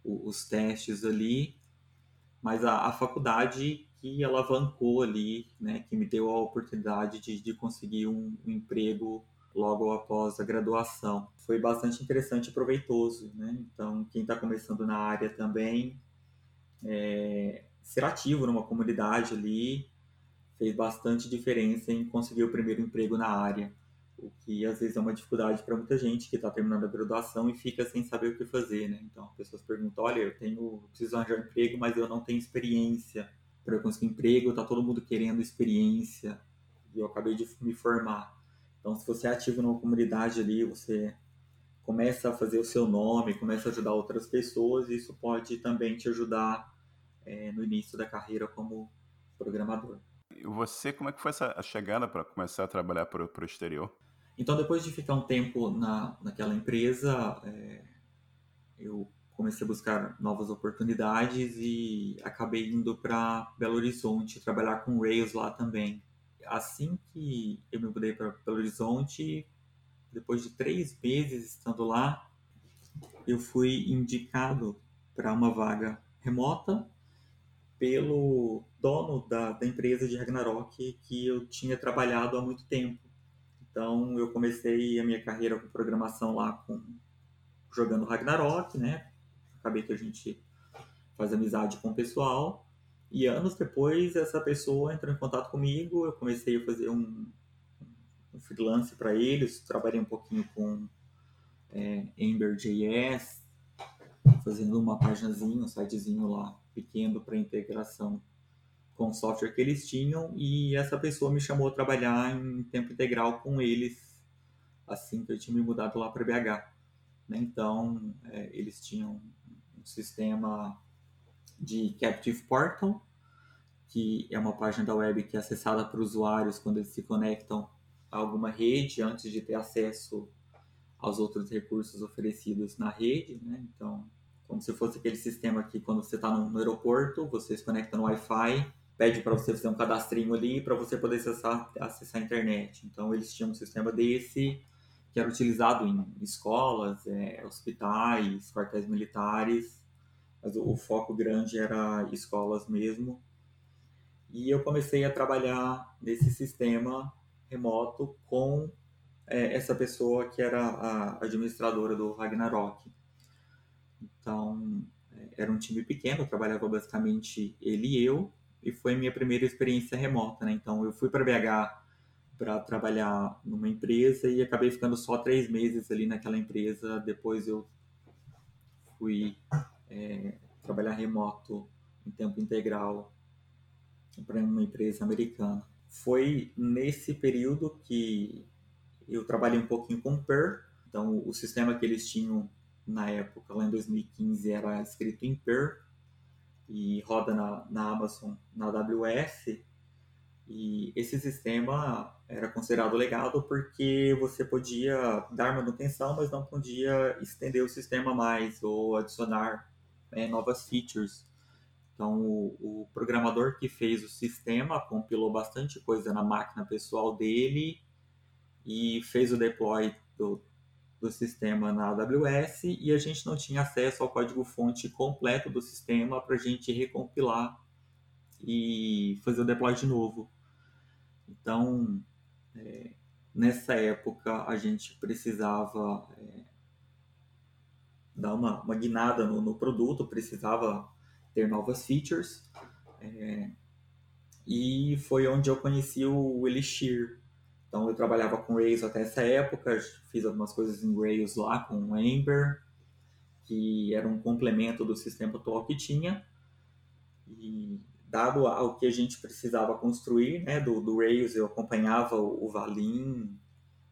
[0.03, 1.55] o, os testes ali,
[2.41, 7.53] mas a, a, faculdade que alavancou ali, né, que me deu a oportunidade de, de
[7.53, 11.27] conseguir um, um emprego logo após a graduação.
[11.35, 13.57] Foi bastante interessante e proveitoso, né?
[13.73, 15.99] Então, quem está começando na área também,
[16.85, 19.89] é, ser ativo numa comunidade ali,
[20.57, 23.71] fez bastante diferença em conseguir o primeiro emprego na área,
[24.17, 27.49] o que às vezes é uma dificuldade para muita gente que está terminando a graduação
[27.49, 28.99] e fica sem saber o que fazer, né?
[29.03, 33.29] Então, pessoas perguntam: olha, eu tenho, preciso arranjar um emprego, mas eu não tenho experiência.
[33.63, 36.39] Para eu conseguir emprego, está todo mundo querendo experiência
[36.95, 38.35] e eu acabei de me formar.
[38.79, 41.13] Então, se você é ativo numa comunidade ali, você
[41.87, 45.95] começa a fazer o seu nome, começa a ajudar outras pessoas, e isso pode também
[45.95, 46.69] te ajudar
[47.25, 48.91] é, no início da carreira como
[49.37, 49.97] programador.
[50.35, 53.89] E você, como é que foi essa chegada para começar a trabalhar para o exterior?
[54.37, 57.85] Então, depois de ficar um tempo na, naquela empresa, é,
[58.77, 65.31] eu comecei a buscar novas oportunidades e acabei indo para Belo Horizonte, trabalhar com Rails
[65.31, 66.03] lá também.
[66.47, 69.47] Assim que eu me mudei para Belo Horizonte,
[70.17, 72.27] depois de três meses estando lá,
[73.27, 74.75] eu fui indicado
[75.15, 76.89] para uma vaga remota
[77.77, 82.99] pelo dono da, da empresa de Ragnarok que eu tinha trabalhado há muito tempo.
[83.69, 86.81] Então eu comecei a minha carreira com programação lá com
[87.71, 89.11] jogando Ragnarok, né?
[89.59, 90.43] Acabei que a gente
[91.15, 92.67] faz amizade com o pessoal
[93.11, 97.31] e anos depois essa pessoa entrou em contato comigo, eu comecei a fazer um,
[98.37, 100.87] um freelance para eles, trabalhei um pouquinho com
[101.71, 103.41] é, Ember.js,
[104.43, 108.21] fazendo uma paginazinha, um sitezinho lá pequeno para integração
[108.95, 112.93] com o software que eles tinham e essa pessoa me chamou a trabalhar em tempo
[112.93, 114.07] integral com eles
[114.87, 116.65] assim que eu tinha me mudado lá para BH.
[117.27, 117.37] Né?
[117.37, 119.21] Então, é, eles tinham
[119.77, 120.81] um sistema
[121.59, 123.05] de Captive Portal,
[123.87, 127.69] que é uma página da web que é acessada por usuários quando eles se conectam
[128.11, 130.29] a alguma rede antes de ter acesso
[130.97, 133.39] aos outros recursos oferecidos na rede.
[133.43, 133.65] Né?
[133.75, 134.09] Então,
[134.47, 138.03] como se fosse aquele sistema que quando você está no, aeroporto, você se conecta no
[138.03, 142.85] Wi-Fi, pede para você fazer um cadastrinho ali para você poder acessar, acessar a internet.
[142.85, 144.61] Então eles tinham um sistema desse
[145.11, 149.83] que era utilizado em escolas, é, hospitais, quartéis militares,
[150.43, 153.21] mas o, o, foco grande era escolas mesmo.
[154.29, 157.11] E eu comecei a trabalhar nesse sistema
[157.49, 158.69] remoto com
[159.27, 162.89] é, essa pessoa que era a administradora do Ragnarok.
[164.01, 168.31] Então, é, era um time pequeno, trabalhava basicamente ele e eu,
[168.63, 170.51] e foi minha primeira experiência remota, né?
[170.51, 171.87] Então, eu fui para BH
[172.37, 176.99] para trabalhar numa empresa e acabei ficando só três meses ali naquela empresa.
[176.99, 177.67] Depois eu
[178.97, 179.37] fui
[179.89, 181.67] é, trabalhar remoto
[182.05, 183.11] em tempo integral
[184.25, 185.65] para uma empresa americana.
[185.89, 188.45] Foi nesse período que
[189.07, 192.49] eu trabalhei um pouquinho com Per, então o sistema que eles tinham
[192.85, 195.81] na época, lá em 2015, era escrito em Per
[196.69, 199.59] e roda na, na Amazon, na AWS.
[200.49, 207.63] E esse sistema era considerado legado porque você podia dar manutenção, mas não podia estender
[207.63, 209.69] o sistema mais ou adicionar
[210.09, 211.26] né, novas features.
[211.97, 217.81] Então, o, o, programador que fez o sistema compilou bastante coisa na máquina pessoal dele
[218.63, 220.39] e fez o deploy do,
[221.01, 226.21] do sistema na AWS e a gente não tinha acesso ao código-fonte completo do sistema
[226.21, 227.59] para a gente recompilar
[228.39, 230.29] e fazer o deploy de novo.
[231.27, 231.99] Então,
[232.55, 232.93] é,
[233.33, 236.43] nessa época, a gente precisava é,
[238.15, 240.95] dar uma, uma guinada no, no produto, precisava
[241.37, 242.43] ter novas features.
[242.99, 243.51] É,
[244.47, 247.21] e foi onde eu conheci o Elixir.
[247.67, 249.79] Então eu trabalhava com Rails até essa época,
[250.11, 252.63] fiz algumas coisas em Rails lá com Ember,
[253.45, 256.25] que era um complemento do sistema atual que tinha.
[257.27, 262.45] E dado ao que a gente precisava construir, né, do, do Rails, eu acompanhava o,
[262.45, 263.37] o Valim,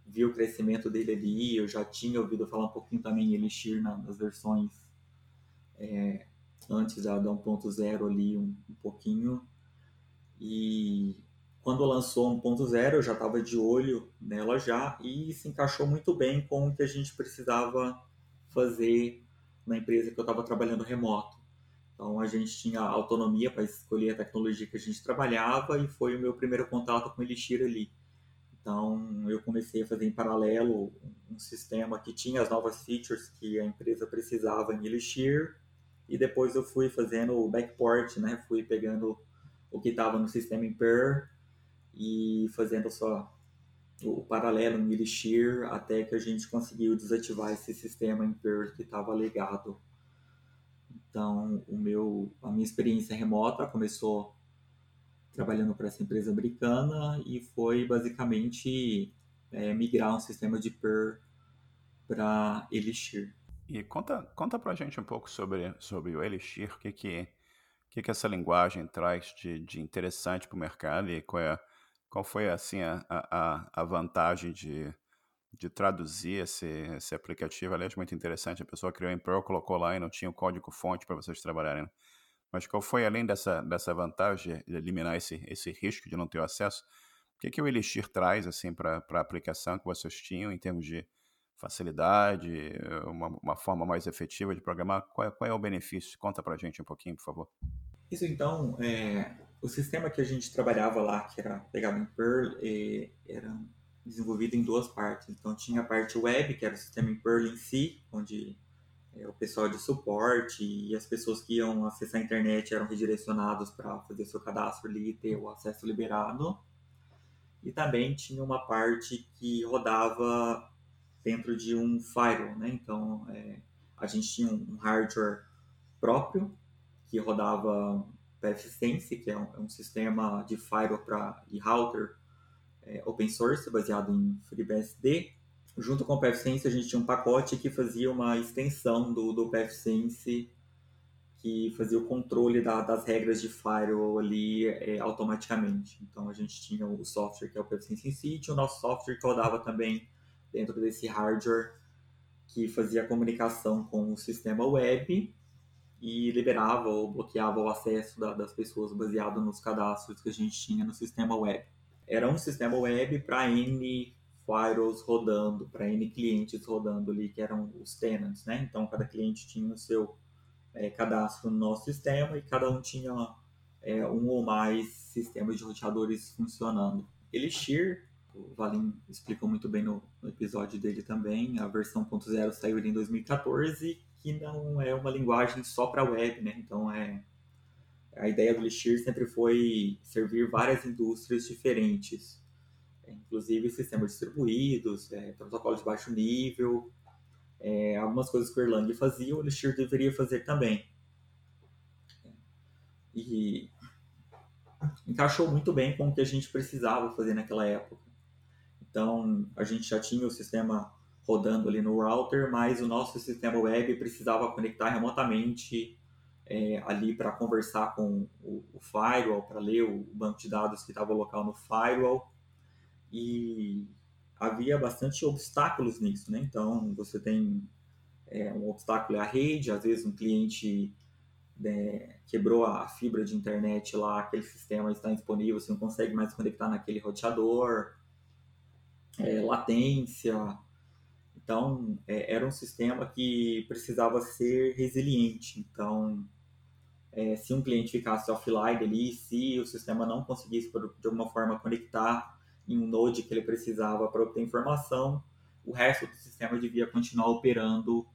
[0.08, 3.84] vi o crescimento dele ali, eu já tinha ouvido falar um pouquinho também em Elixir
[3.84, 4.72] nas versões
[5.78, 6.26] é,
[6.70, 9.42] antes da, da 1.0 ali um, um pouquinho.
[10.40, 11.18] E
[11.62, 16.46] quando lançou 1.0 eu já estava de olho nela já e se encaixou muito bem
[16.46, 18.00] com o que a gente precisava
[18.50, 19.26] fazer
[19.66, 21.38] na empresa que eu estava trabalhando remoto.
[21.94, 26.16] Então a gente tinha autonomia para escolher a tecnologia que a gente trabalhava e foi
[26.16, 27.92] o meu primeiro contato com o Elixir ali.
[28.60, 30.92] Então eu comecei a fazer em paralelo
[31.30, 35.56] um sistema que tinha as novas features que a empresa precisava em Elixir
[36.08, 38.44] e depois eu fui fazendo o backport, né?
[38.48, 39.18] Fui pegando
[39.72, 41.30] o que estava no sistema em Per
[41.94, 43.34] e fazendo só
[44.04, 48.84] o paralelo em Elixir até que a gente conseguiu desativar esse sistema em Per que
[48.84, 49.80] estava legado.
[51.10, 54.36] Então, o meu, a minha experiência remota começou
[55.32, 59.14] trabalhando para essa empresa americana e foi basicamente
[59.52, 61.22] é, migrar um sistema de Per
[62.08, 63.34] para Elixir.
[63.68, 67.28] E conta, conta pra gente um pouco sobre, sobre o Elixir, o que que,
[67.90, 71.60] que, que essa linguagem traz de, de interessante para o mercado e qual, é,
[72.10, 74.94] qual foi assim, a, a, a vantagem de,
[75.52, 77.74] de traduzir esse, esse aplicativo.
[77.74, 81.06] Aliás, muito interessante, a pessoa criou em Perl, colocou lá e não tinha o código-fonte
[81.08, 81.90] para vocês trabalharem.
[82.52, 86.40] Mas qual foi, além dessa, dessa vantagem de eliminar esse, esse risco de não ter
[86.40, 86.84] acesso,
[87.36, 90.86] o que, que o Elixir traz assim, para a aplicação que vocês tinham em termos
[90.86, 91.06] de
[91.66, 92.72] facilidade,
[93.08, 95.02] uma, uma forma mais efetiva de programar?
[95.14, 96.18] Qual é, qual é o benefício?
[96.20, 97.50] Conta para a gente um pouquinho, por favor.
[98.12, 102.56] Isso então, é, o sistema que a gente trabalhava lá, que era pegado em Perl,
[103.28, 103.58] era
[104.06, 105.28] desenvolvido em duas partes.
[105.30, 108.56] Então tinha a parte web, que era o sistema em Perl em si, onde
[109.16, 113.72] é, o pessoal de suporte e as pessoas que iam acessar a internet eram redirecionados
[113.72, 116.58] para fazer seu cadastro ali e ter o acesso liberado.
[117.64, 120.72] E também tinha uma parte que rodava
[121.26, 122.70] dentro de um firewall, né?
[122.70, 123.60] Então, é,
[123.98, 125.44] a gente tinha um hardware
[126.00, 126.56] próprio
[127.08, 128.08] que rodava
[128.40, 132.16] PFSense, que é um, é um sistema de firewall para e router
[132.84, 135.34] é, open source baseado em FreeBSD.
[135.78, 139.50] Junto com o PFSense, a gente tinha um pacote que fazia uma extensão do, do
[139.50, 140.52] PFSense
[141.38, 146.04] que fazia o controle da, das regras de firewall ali é, automaticamente.
[146.04, 149.26] Então a gente tinha o software que é o PFSense tinha o nosso software que
[149.26, 150.08] rodava também
[150.56, 151.74] dentro desse hardware
[152.48, 155.36] que fazia comunicação com o sistema web
[156.02, 160.58] e liberava ou bloqueava o acesso da, das pessoas baseado nos cadastros que a gente
[160.58, 161.66] tinha no sistema web.
[162.08, 164.16] Era um sistema web para N
[164.46, 168.66] firewalls rodando, para N clientes rodando ali, que eram os tenants, né?
[168.70, 170.16] Então, cada cliente tinha o seu
[170.74, 173.12] é, cadastro no nosso sistema e cada um tinha
[173.82, 177.06] é, um ou mais sistemas de roteadores funcionando.
[177.34, 178.05] Elixir
[178.36, 181.58] o Valim explicou muito bem no, no episódio dele também.
[181.60, 186.56] A versão 1.0 saiu em 2014, que não é uma linguagem só para web, né?
[186.58, 187.24] Então é
[188.16, 192.42] a ideia do Elixir sempre foi servir várias indústrias diferentes,
[193.04, 196.92] é, inclusive sistemas distribuídos, é, protocolos de baixo nível,
[197.60, 200.90] é, algumas coisas que o Erlang fazia, o Elixir deveria fazer também.
[203.14, 203.70] E
[205.08, 208.05] encaixou muito bem com o que a gente precisava fazer naquela época.
[208.96, 210.90] Então, a gente já tinha o sistema
[211.28, 216.00] rodando ali no router, mas o nosso sistema web precisava conectar remotamente
[216.46, 220.92] é, ali para conversar com o, o firewall, para ler o banco de dados que
[220.92, 222.32] estava local no firewall.
[223.12, 223.86] E
[224.40, 226.40] havia bastante obstáculos nisso, né?
[226.40, 227.68] Então, você tem
[228.28, 230.96] é, um obstáculo é a rede, às vezes um cliente
[231.60, 236.34] né, quebrou a fibra de internet lá, aquele sistema está disponível, você não consegue mais
[236.34, 237.94] conectar naquele roteador
[239.20, 240.36] é, latência.
[241.36, 245.60] Então, é, era um sistema que precisava ser resiliente.
[245.60, 246.28] Então,
[247.12, 251.60] é, se um cliente ficasse offline ali, se o sistema não conseguisse de alguma forma
[251.60, 252.38] conectar
[252.68, 255.24] em um node que ele precisava para obter informação,
[255.64, 258.06] o resto do sistema devia continuar operando,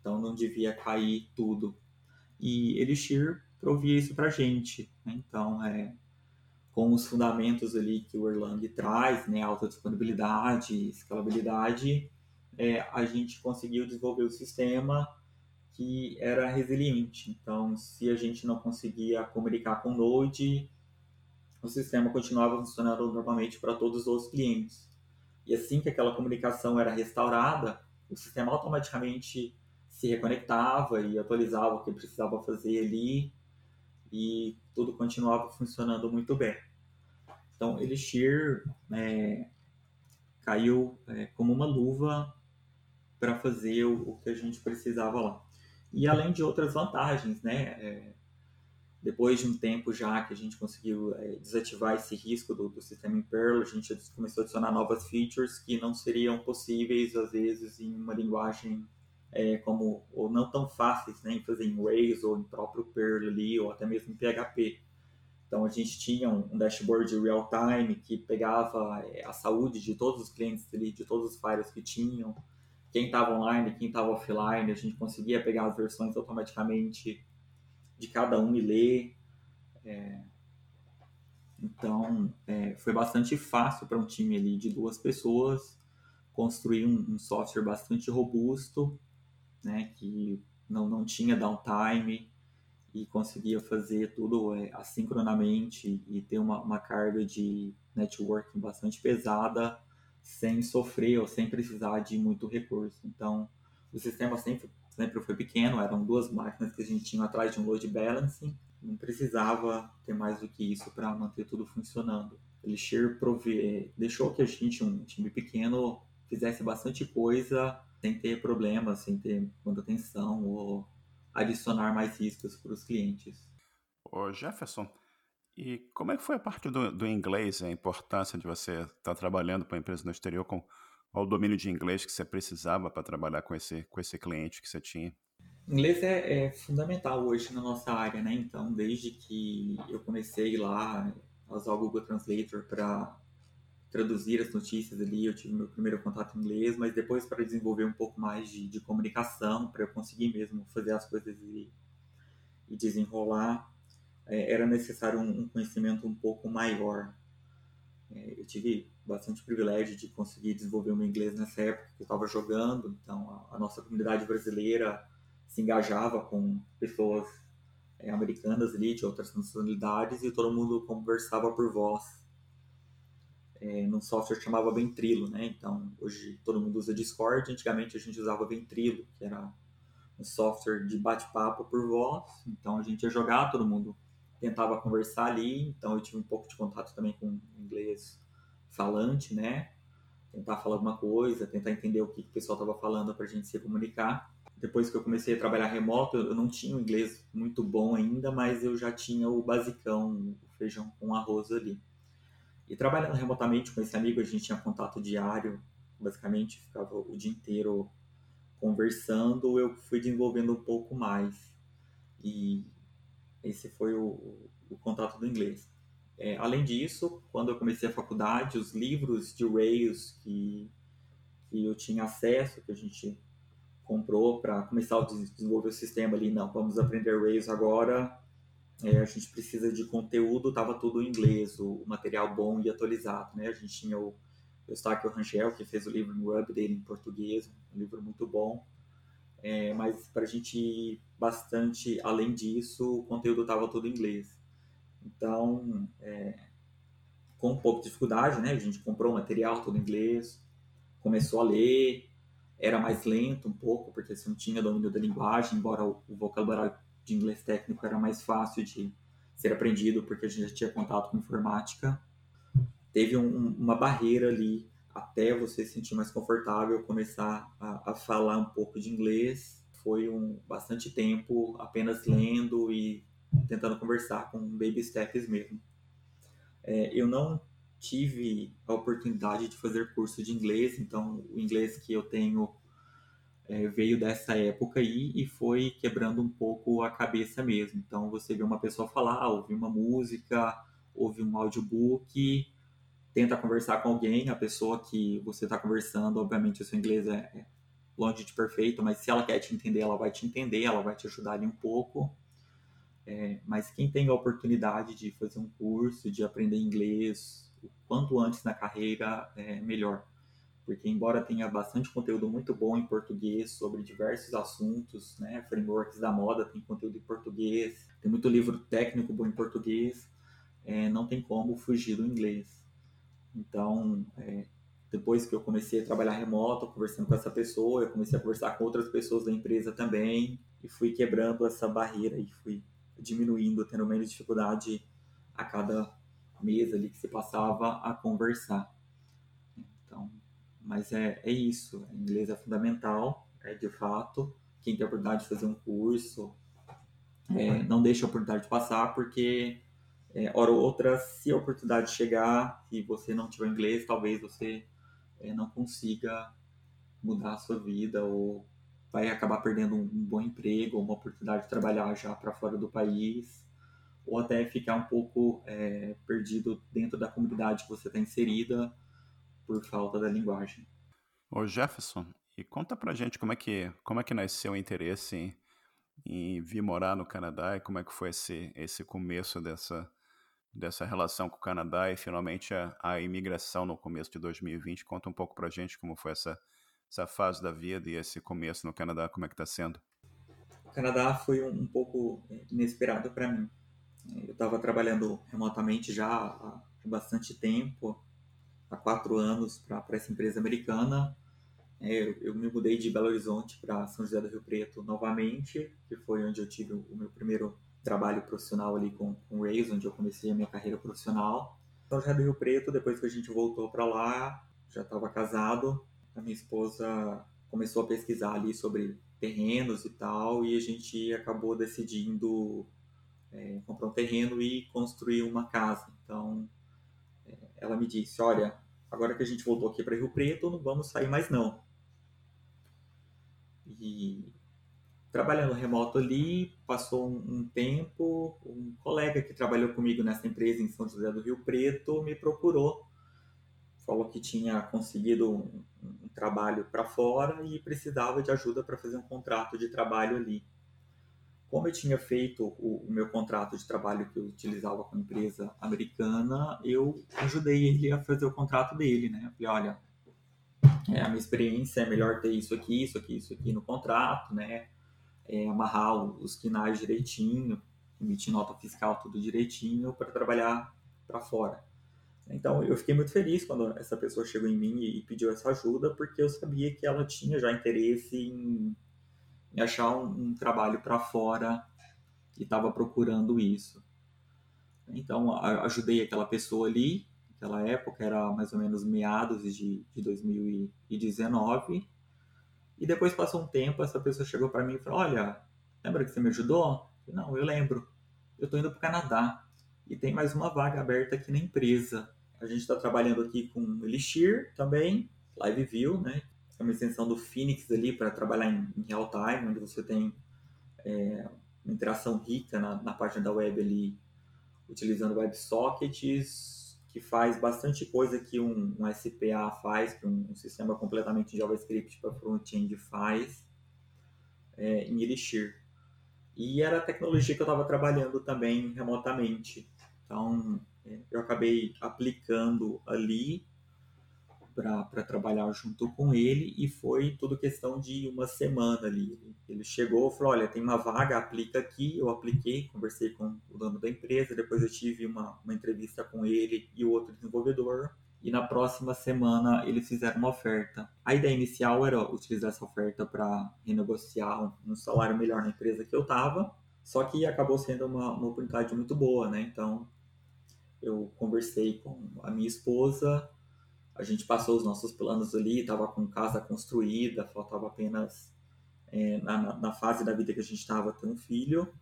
[0.00, 1.76] então não devia cair tudo.
[2.40, 4.90] E Elixir provia isso para gente.
[5.04, 5.22] Né?
[5.28, 5.94] Então, é,
[6.72, 12.10] com os fundamentos ali que o Erlang traz, né, alta disponibilidade, escalabilidade,
[12.56, 15.08] é, a gente conseguiu desenvolver o sistema
[15.72, 17.30] que era resiliente.
[17.30, 20.68] Então, se a gente não conseguia comunicar com o Node,
[21.62, 24.88] o sistema continuava funcionando normalmente para todos os clientes.
[25.46, 29.56] E assim que aquela comunicação era restaurada, o sistema automaticamente
[29.88, 33.32] se reconectava e atualizava o que precisava fazer ali
[34.12, 36.56] e tudo continuava funcionando muito bem.
[37.54, 39.48] Então, Elixir é,
[40.42, 42.34] caiu é, como uma luva
[43.18, 45.44] para fazer o, o, que a gente precisava lá.
[45.92, 47.62] E além de outras vantagens, né?
[47.80, 48.14] É,
[49.02, 52.82] depois de um tempo já que a gente conseguiu é, desativar esse risco do, do,
[52.82, 57.32] sistema em Perl, a gente começou a adicionar novas features que não seriam possíveis, às
[57.32, 58.84] vezes, em uma linguagem
[59.32, 63.58] é, como, ou não tão fáceis, né, fazer em Rails ou em próprio Perl ali,
[63.60, 64.80] ou até mesmo em PHP.
[65.46, 70.30] Então, a gente tinha um, dashboard real-time que pegava é, a saúde de todos os
[70.30, 72.34] clientes ali, de todos os files que tinham,
[72.90, 77.24] quem estava online, quem estava offline, a gente conseguia pegar as versões automaticamente
[77.98, 79.16] de cada um e ler.
[79.84, 80.20] É,
[81.60, 85.78] então, é, foi bastante fácil para um time ali de duas pessoas
[86.32, 88.98] construir um, um, software bastante robusto,
[89.62, 92.30] né, que não, não tinha downtime
[92.94, 99.78] e conseguia fazer tudo é, assincronamente e ter uma, uma carga de networking bastante pesada
[100.22, 103.00] sem sofrer ou sem precisar de muito recurso.
[103.04, 103.48] Então,
[103.92, 107.60] o sistema sempre, sempre foi pequeno, eram duas máquinas que a gente tinha atrás de
[107.60, 112.38] um load balancing, não precisava ter mais do que isso para manter tudo funcionando.
[112.62, 113.92] Elixir prove...
[113.96, 119.50] deixou que a gente, um time pequeno, fizesse bastante coisa sem ter problemas, sem ter
[119.64, 120.88] manutenção ou
[121.34, 123.48] adicionar mais riscos para os clientes.
[124.10, 124.90] Ô Jefferson,
[125.56, 128.94] e como é que foi a parte do, do inglês, a importância de você estar
[129.02, 130.64] tá trabalhando para uma empresa no exterior com
[131.12, 134.68] o domínio de inglês que você precisava para trabalhar com esse, com esse cliente que
[134.68, 135.14] você tinha?
[135.66, 138.32] Inglês é, é, fundamental hoje na nossa área, né?
[138.32, 141.12] Então, desde que eu comecei lá
[141.48, 143.16] a usar o Google Translator para
[143.90, 147.84] traduzir as notícias ali, eu tive meu primeiro contato em inglês, mas depois para desenvolver
[147.84, 151.72] um pouco mais de, de comunicação, para eu conseguir mesmo fazer as coisas e,
[152.68, 153.72] e desenrolar,
[154.26, 157.14] é, era necessário um, um, conhecimento um pouco maior.
[158.10, 162.04] É, eu tive bastante privilégio de conseguir desenvolver o meu inglês nessa época que eu
[162.04, 165.02] estava jogando, então a, a, nossa comunidade brasileira
[165.46, 167.26] se engajava com pessoas
[167.98, 172.17] é, americanas ali, de outras nacionalidades, e todo mundo conversava por voz.
[173.60, 175.44] É, num software que chamava Ventrilo, né?
[175.46, 179.52] Então, hoje todo mundo usa Discord, antigamente a gente usava Ventrilo, que era
[180.18, 183.96] um software de bate-papo por voz, então a gente ia jogar, todo mundo
[184.40, 188.20] tentava conversar ali, então eu tive um pouco de contato também com inglês
[188.70, 189.72] falante, né?
[190.32, 193.28] Tentar falar alguma coisa, tentar entender o que, que o pessoal estava falando para a
[193.28, 194.32] gente se comunicar.
[194.56, 198.30] Depois que eu comecei a trabalhar remoto, eu não tinha um inglês muito bom ainda,
[198.30, 201.80] mas eu já tinha o basicão, o feijão com arroz ali.
[202.68, 205.60] E trabalhando remotamente com esse amigo, a gente tinha contato diário,
[205.98, 207.90] basicamente ficava o dia inteiro
[208.60, 211.54] conversando, eu fui desenvolvendo um pouco mais.
[212.22, 212.64] E
[213.42, 215.70] esse foi o, o contato do inglês.
[216.18, 220.70] É, além disso, quando eu comecei a faculdade, os livros de Rails que,
[221.48, 223.16] que eu tinha acesso, que a gente
[223.84, 228.17] comprou para começar a desenvolver o sistema ali, não, vamos aprender Rails agora,
[228.82, 233.36] é, a gente precisa de conteúdo, estava tudo em inglês, o, material bom e atualizado,
[233.36, 233.48] né?
[233.48, 234.14] A gente tinha o
[234.68, 238.64] Eustáquio Rangel, que fez o livro no web dele em português, um livro muito bom,
[239.42, 244.38] é, mas para a gente ir bastante além disso, o conteúdo estava todo em inglês.
[245.04, 246.38] Então, é,
[247.38, 248.52] com um pouco de dificuldade, né?
[248.52, 250.40] A gente comprou o material todo em inglês,
[251.00, 252.08] começou a ler,
[252.60, 256.16] era mais lento um pouco, porque você não tinha domínio da linguagem, embora o, o
[256.16, 256.76] vocabulário
[257.08, 258.92] de inglês técnico era mais fácil de
[259.34, 262.00] ser aprendido, porque a gente já tinha contato com informática.
[262.92, 268.36] Teve um, uma barreira ali até você se sentir mais confortável, começar a, a falar
[268.36, 269.64] um pouco de inglês.
[269.82, 273.04] Foi um bastante tempo apenas lendo e
[273.48, 275.60] tentando conversar com baby steps mesmo.
[276.64, 277.40] É, eu não
[277.78, 282.50] tive a oportunidade de fazer curso de inglês, então o inglês que eu tenho
[283.48, 287.82] é, veio dessa época aí e foi quebrando um pouco a cabeça mesmo.
[287.86, 290.56] Então você vê uma pessoa falar, ouvir uma música,
[290.94, 292.46] ouvir um audiobook,
[293.14, 297.30] tenta conversar com alguém, a pessoa que você está conversando, obviamente o seu inglês é,
[297.34, 297.46] é
[297.96, 300.94] longe de perfeito, mas se ela quer te entender, ela vai te entender, ela vai
[300.94, 302.14] te ajudar ali um pouco.
[303.06, 308.20] É, mas quem tem a oportunidade de fazer um curso, de aprender inglês, o quanto
[308.20, 310.06] antes na carreira, é melhor
[310.68, 316.12] porque embora tenha bastante conteúdo muito bom em português sobre diversos assuntos, né, frameworks da
[316.12, 320.12] moda tem conteúdo em português, tem muito livro técnico bom em português,
[320.66, 322.62] é, não tem como fugir do inglês.
[323.34, 324.46] Então, é,
[324.90, 328.50] depois que eu comecei a trabalhar remoto, conversando com essa pessoa, eu comecei a conversar
[328.58, 332.62] com outras pessoas da empresa também e fui quebrando essa barreira e fui
[332.98, 334.86] diminuindo, tendo menos dificuldade
[335.34, 335.90] a cada
[336.42, 338.70] mês ali que se passava a conversar.
[340.68, 341.88] Mas é, é isso.
[341.94, 344.36] Inglês é fundamental, é de fato.
[344.60, 346.36] Quem tem a oportunidade de fazer um curso,
[347.34, 349.62] é, não deixe a oportunidade de passar, porque,
[350.14, 354.66] é, hora ou outra, se a oportunidade chegar e você não tiver inglês, talvez você
[355.18, 356.34] é, não consiga
[357.02, 358.46] mudar a sua vida ou
[358.92, 362.68] vai acabar perdendo um, um bom emprego, uma oportunidade de trabalhar já para fora do
[362.68, 363.42] país,
[364.06, 368.70] ou até ficar um pouco é, perdido dentro da comunidade que você está inserida
[369.48, 370.68] por falta da linguagem.
[371.30, 372.04] Ô Jefferson,
[372.36, 375.34] e conta pra gente como é que, como é que nasceu o interesse em,
[376.04, 379.90] em vir morar no Canadá e como é que foi esse, esse começo dessa,
[380.52, 384.84] dessa relação com o Canadá e finalmente a, a imigração no começo de 2020.
[384.84, 386.38] Conta um pouco pra gente como foi essa,
[386.90, 389.80] essa fase da vida e esse começo no Canadá, como é que está sendo?
[390.62, 392.22] O Canadá foi um, um pouco
[392.52, 393.48] inesperado para mim.
[394.14, 398.06] Eu estava trabalhando remotamente já há bastante tempo
[398.70, 401.16] há quatro anos para essa empresa americana.
[401.80, 405.72] É, eu, eu, me mudei de Belo Horizonte para São José do Rio Preto novamente,
[405.88, 409.70] que foi onde eu tive o meu primeiro trabalho profissional ali com, com o Rails,
[409.70, 411.58] onde eu comecei a minha carreira profissional.
[411.88, 415.84] São José do Rio Preto, depois que a gente voltou para lá, já estava casado,
[416.14, 421.56] a minha esposa começou a pesquisar ali sobre terrenos e tal, e a gente acabou
[421.56, 422.66] decidindo
[423.32, 425.86] é, comprar um terreno e construir uma casa.
[426.04, 426.48] Então,
[427.60, 428.54] ela me disse: Olha,
[428.90, 431.62] agora que a gente voltou aqui para Rio Preto, não vamos sair mais não.
[433.80, 434.32] E
[435.12, 440.68] trabalhando remoto ali, passou um, um, tempo, um colega que trabalhou comigo nessa empresa em
[440.68, 442.86] São José do Rio Preto me procurou,
[443.86, 448.96] falou que tinha conseguido um, um trabalho para fora e precisava de ajuda para fazer
[448.96, 450.44] um contrato de trabalho ali
[451.50, 455.00] como eu tinha feito o, o, meu contrato de trabalho que eu utilizava com a
[455.00, 459.22] empresa americana, eu ajudei ele a fazer o contrato dele, né?
[459.24, 459.78] Eu falei, olha,
[460.92, 464.34] é, a minha experiência é melhor ter isso aqui, isso aqui, isso aqui no contrato,
[464.34, 464.68] né?
[465.26, 467.60] É, amarrar os quinais direitinho,
[468.00, 470.74] emitir nota fiscal tudo direitinho para trabalhar
[471.06, 471.64] para fora.
[472.30, 475.94] Então eu fiquei muito feliz quando essa pessoa chegou em mim e pediu essa ajuda,
[475.94, 478.76] porque eu sabia que ela tinha já interesse em
[479.58, 481.64] e achar um, um trabalho para fora
[482.38, 483.84] e estava procurando isso.
[484.86, 491.86] Então, ajudei aquela pessoa ali, naquela época, era mais ou menos meados de, de 2019.
[492.78, 495.40] E depois passou um tempo, essa pessoa chegou para mim e falou: Olha,
[495.84, 496.88] lembra que você me ajudou?
[497.06, 497.86] Eu, Não, eu lembro.
[498.38, 499.44] Eu estou indo para o Canadá
[499.90, 502.08] e tem mais uma vaga aberta aqui na empresa.
[502.40, 506.00] A gente está trabalhando aqui com Elixir também, Live View,
[506.58, 510.14] é uma extensão do Phoenix ali para trabalhar em, em, real time, onde você tem
[510.84, 511.28] é,
[511.64, 513.98] uma interação rica na, na página da web ali,
[514.68, 520.74] utilizando WebSockets, que faz bastante coisa que um, um SPA faz, que um, um sistema
[520.74, 523.46] completamente JavaScript para front-end faz
[524.56, 525.62] é, em Elixir.
[526.36, 529.68] E era a tecnologia que eu estava trabalhando também remotamente.
[530.04, 533.46] Então, é, eu acabei aplicando ali
[534.62, 539.16] para trabalhar junto com ele e foi tudo questão de uma semana ali.
[539.48, 541.96] Ele chegou falou: Olha, tem uma vaga, aplica aqui.
[541.96, 544.34] Eu apliquei, conversei com o dono da empresa.
[544.34, 547.90] Depois eu tive uma, uma entrevista com ele e o outro desenvolvedor.
[548.20, 550.90] E na próxima semana eles fizeram uma oferta.
[551.04, 555.84] A ideia inicial era utilizar essa oferta para renegociar um, um salário melhor na empresa
[555.84, 556.52] que eu estava.
[556.82, 559.40] Só que acabou sendo uma, uma oportunidade muito boa, né?
[559.40, 559.86] Então
[560.82, 563.28] eu conversei com a minha esposa
[563.98, 568.32] a gente passou os nossos planos ali, estava com casa construída, faltava apenas
[568.92, 571.72] é, na, na, fase da vida que a gente estava ter um filho.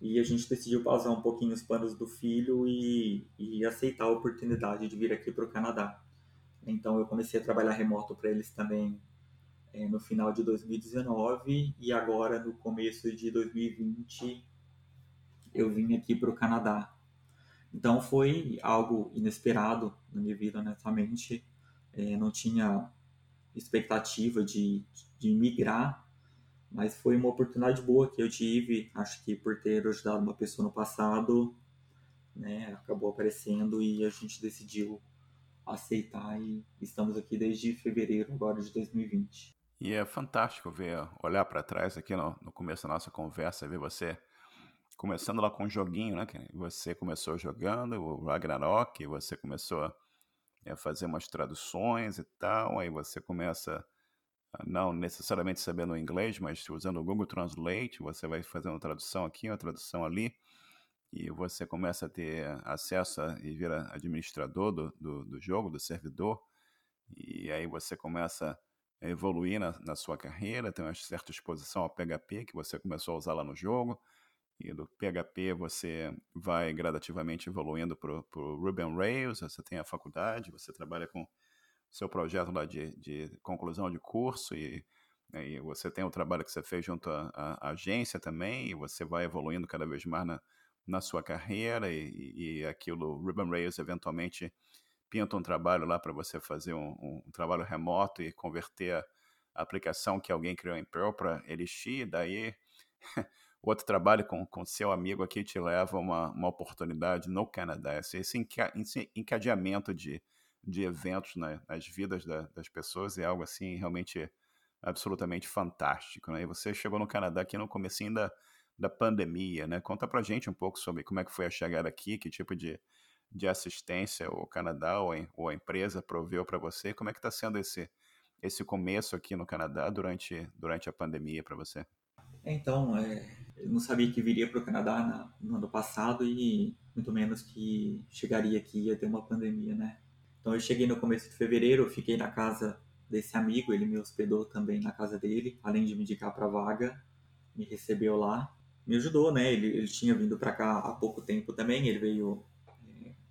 [0.00, 4.10] E a gente decidiu pausar um pouquinho os planos do filho e, e aceitar a
[4.10, 6.02] oportunidade de vir aqui para o Canadá.
[6.66, 9.00] Então eu comecei a trabalhar remoto para eles também
[9.72, 14.44] é, no final de 2019 e agora no começo de 2020
[15.54, 16.94] eu vim aqui para o Canadá.
[17.72, 21.44] Então foi algo inesperado na minha vida, honestamente.
[21.92, 22.90] É, não tinha
[23.54, 24.84] expectativa de,
[25.18, 26.06] de migrar,
[26.70, 28.90] mas foi uma oportunidade boa que eu tive.
[28.94, 31.54] Acho que por ter ajudado uma pessoa no passado,
[32.34, 35.00] né, acabou aparecendo e a gente decidiu
[35.66, 39.56] aceitar e estamos aqui desde fevereiro agora de 2020.
[39.80, 43.78] E é fantástico ver, olhar para trás aqui no, no, começo da nossa conversa, ver
[43.78, 44.18] você
[45.00, 46.26] começando lá com um joguinho, né?
[46.52, 53.18] Você começou jogando o Ragnarok, você começou a fazer umas traduções e tal, aí você
[53.18, 53.82] começa,
[54.66, 59.48] não necessariamente sabendo inglês, mas usando o Google Translate, você vai fazendo uma tradução aqui,
[59.48, 60.34] uma tradução ali,
[61.10, 65.80] e você começa a ter acesso a, e vira administrador do, do, do jogo, do
[65.80, 66.42] servidor,
[67.16, 68.58] e aí você começa
[69.00, 73.16] evoluir na, na, sua carreira, tem uma certa exposição ao PHP que você começou a
[73.16, 73.98] usar lá no jogo,
[74.60, 79.84] e do PHP você vai gradativamente evoluindo para o Ruby on Rails, você tem a
[79.84, 81.26] faculdade, você trabalha com
[81.90, 84.84] seu projeto lá de, de conclusão de curso e,
[85.32, 89.04] né, e você tem o trabalho que você fez junto à, agência também, e você
[89.04, 90.40] vai evoluindo cada vez mais na,
[90.86, 94.52] na sua carreira e, e aquilo, Ruby on Rails eventualmente
[95.10, 98.94] pinta um trabalho lá para você fazer um, um, trabalho remoto e converter
[99.54, 102.54] a aplicação que alguém criou em Perl para Elixir, daí
[103.62, 107.98] outro trabalho com, com seu amigo aqui te leva a uma, uma oportunidade no Canadá.
[107.98, 108.48] Esse, esse
[109.14, 110.22] encadeamento de,
[110.64, 114.30] de eventos na, nas vidas da, das pessoas é algo assim realmente
[114.82, 116.32] absolutamente fantástico.
[116.32, 116.42] Né?
[116.42, 118.32] E você chegou no Canadá aqui no comecinho da,
[118.78, 119.80] da pandemia, né?
[119.80, 122.56] Conta pra gente um pouco sobre como é que foi a chegada aqui, que tipo
[122.56, 122.80] de,
[123.30, 126.94] de assistência o Canadá ou a, ou a empresa proveu para você?
[126.94, 127.90] Como é que está sendo esse,
[128.42, 131.84] esse começo aqui no Canadá durante, durante a pandemia para você?
[132.44, 136.74] Então, é, eu não sabia que viria para o Canadá na, no ano passado e
[136.94, 139.98] muito menos que chegaria aqui e ia ter uma pandemia, né?
[140.40, 144.44] Então eu cheguei no começo de fevereiro, fiquei na casa desse amigo, ele me hospedou
[144.44, 147.02] também na casa dele, além de me indicar para vaga,
[147.54, 148.54] me recebeu lá,
[148.86, 149.52] me ajudou, né?
[149.52, 152.42] Ele, ele tinha vindo para cá há pouco tempo também, ele veio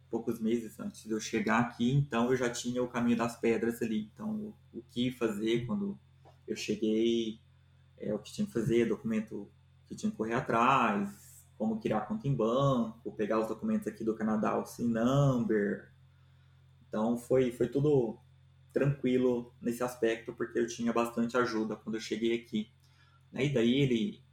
[0.10, 3.82] poucos meses antes de eu chegar aqui, então eu já tinha o caminho das pedras
[3.82, 4.10] ali.
[4.14, 5.98] Então, o, o que fazer quando
[6.48, 7.40] eu cheguei,
[8.00, 9.52] é, o que tinha que fazer, documento
[9.88, 11.10] que tinha que correr atrás,
[11.58, 15.92] como criar conta em banco, pegar os documentos aqui do Canadá, o SIN number.
[16.88, 18.18] Então, foi, foi tudo
[18.72, 22.72] tranquilo nesse aspecto, porque eu tinha bastante ajuda quando eu cheguei aqui.
[23.34, 24.24] E daí ele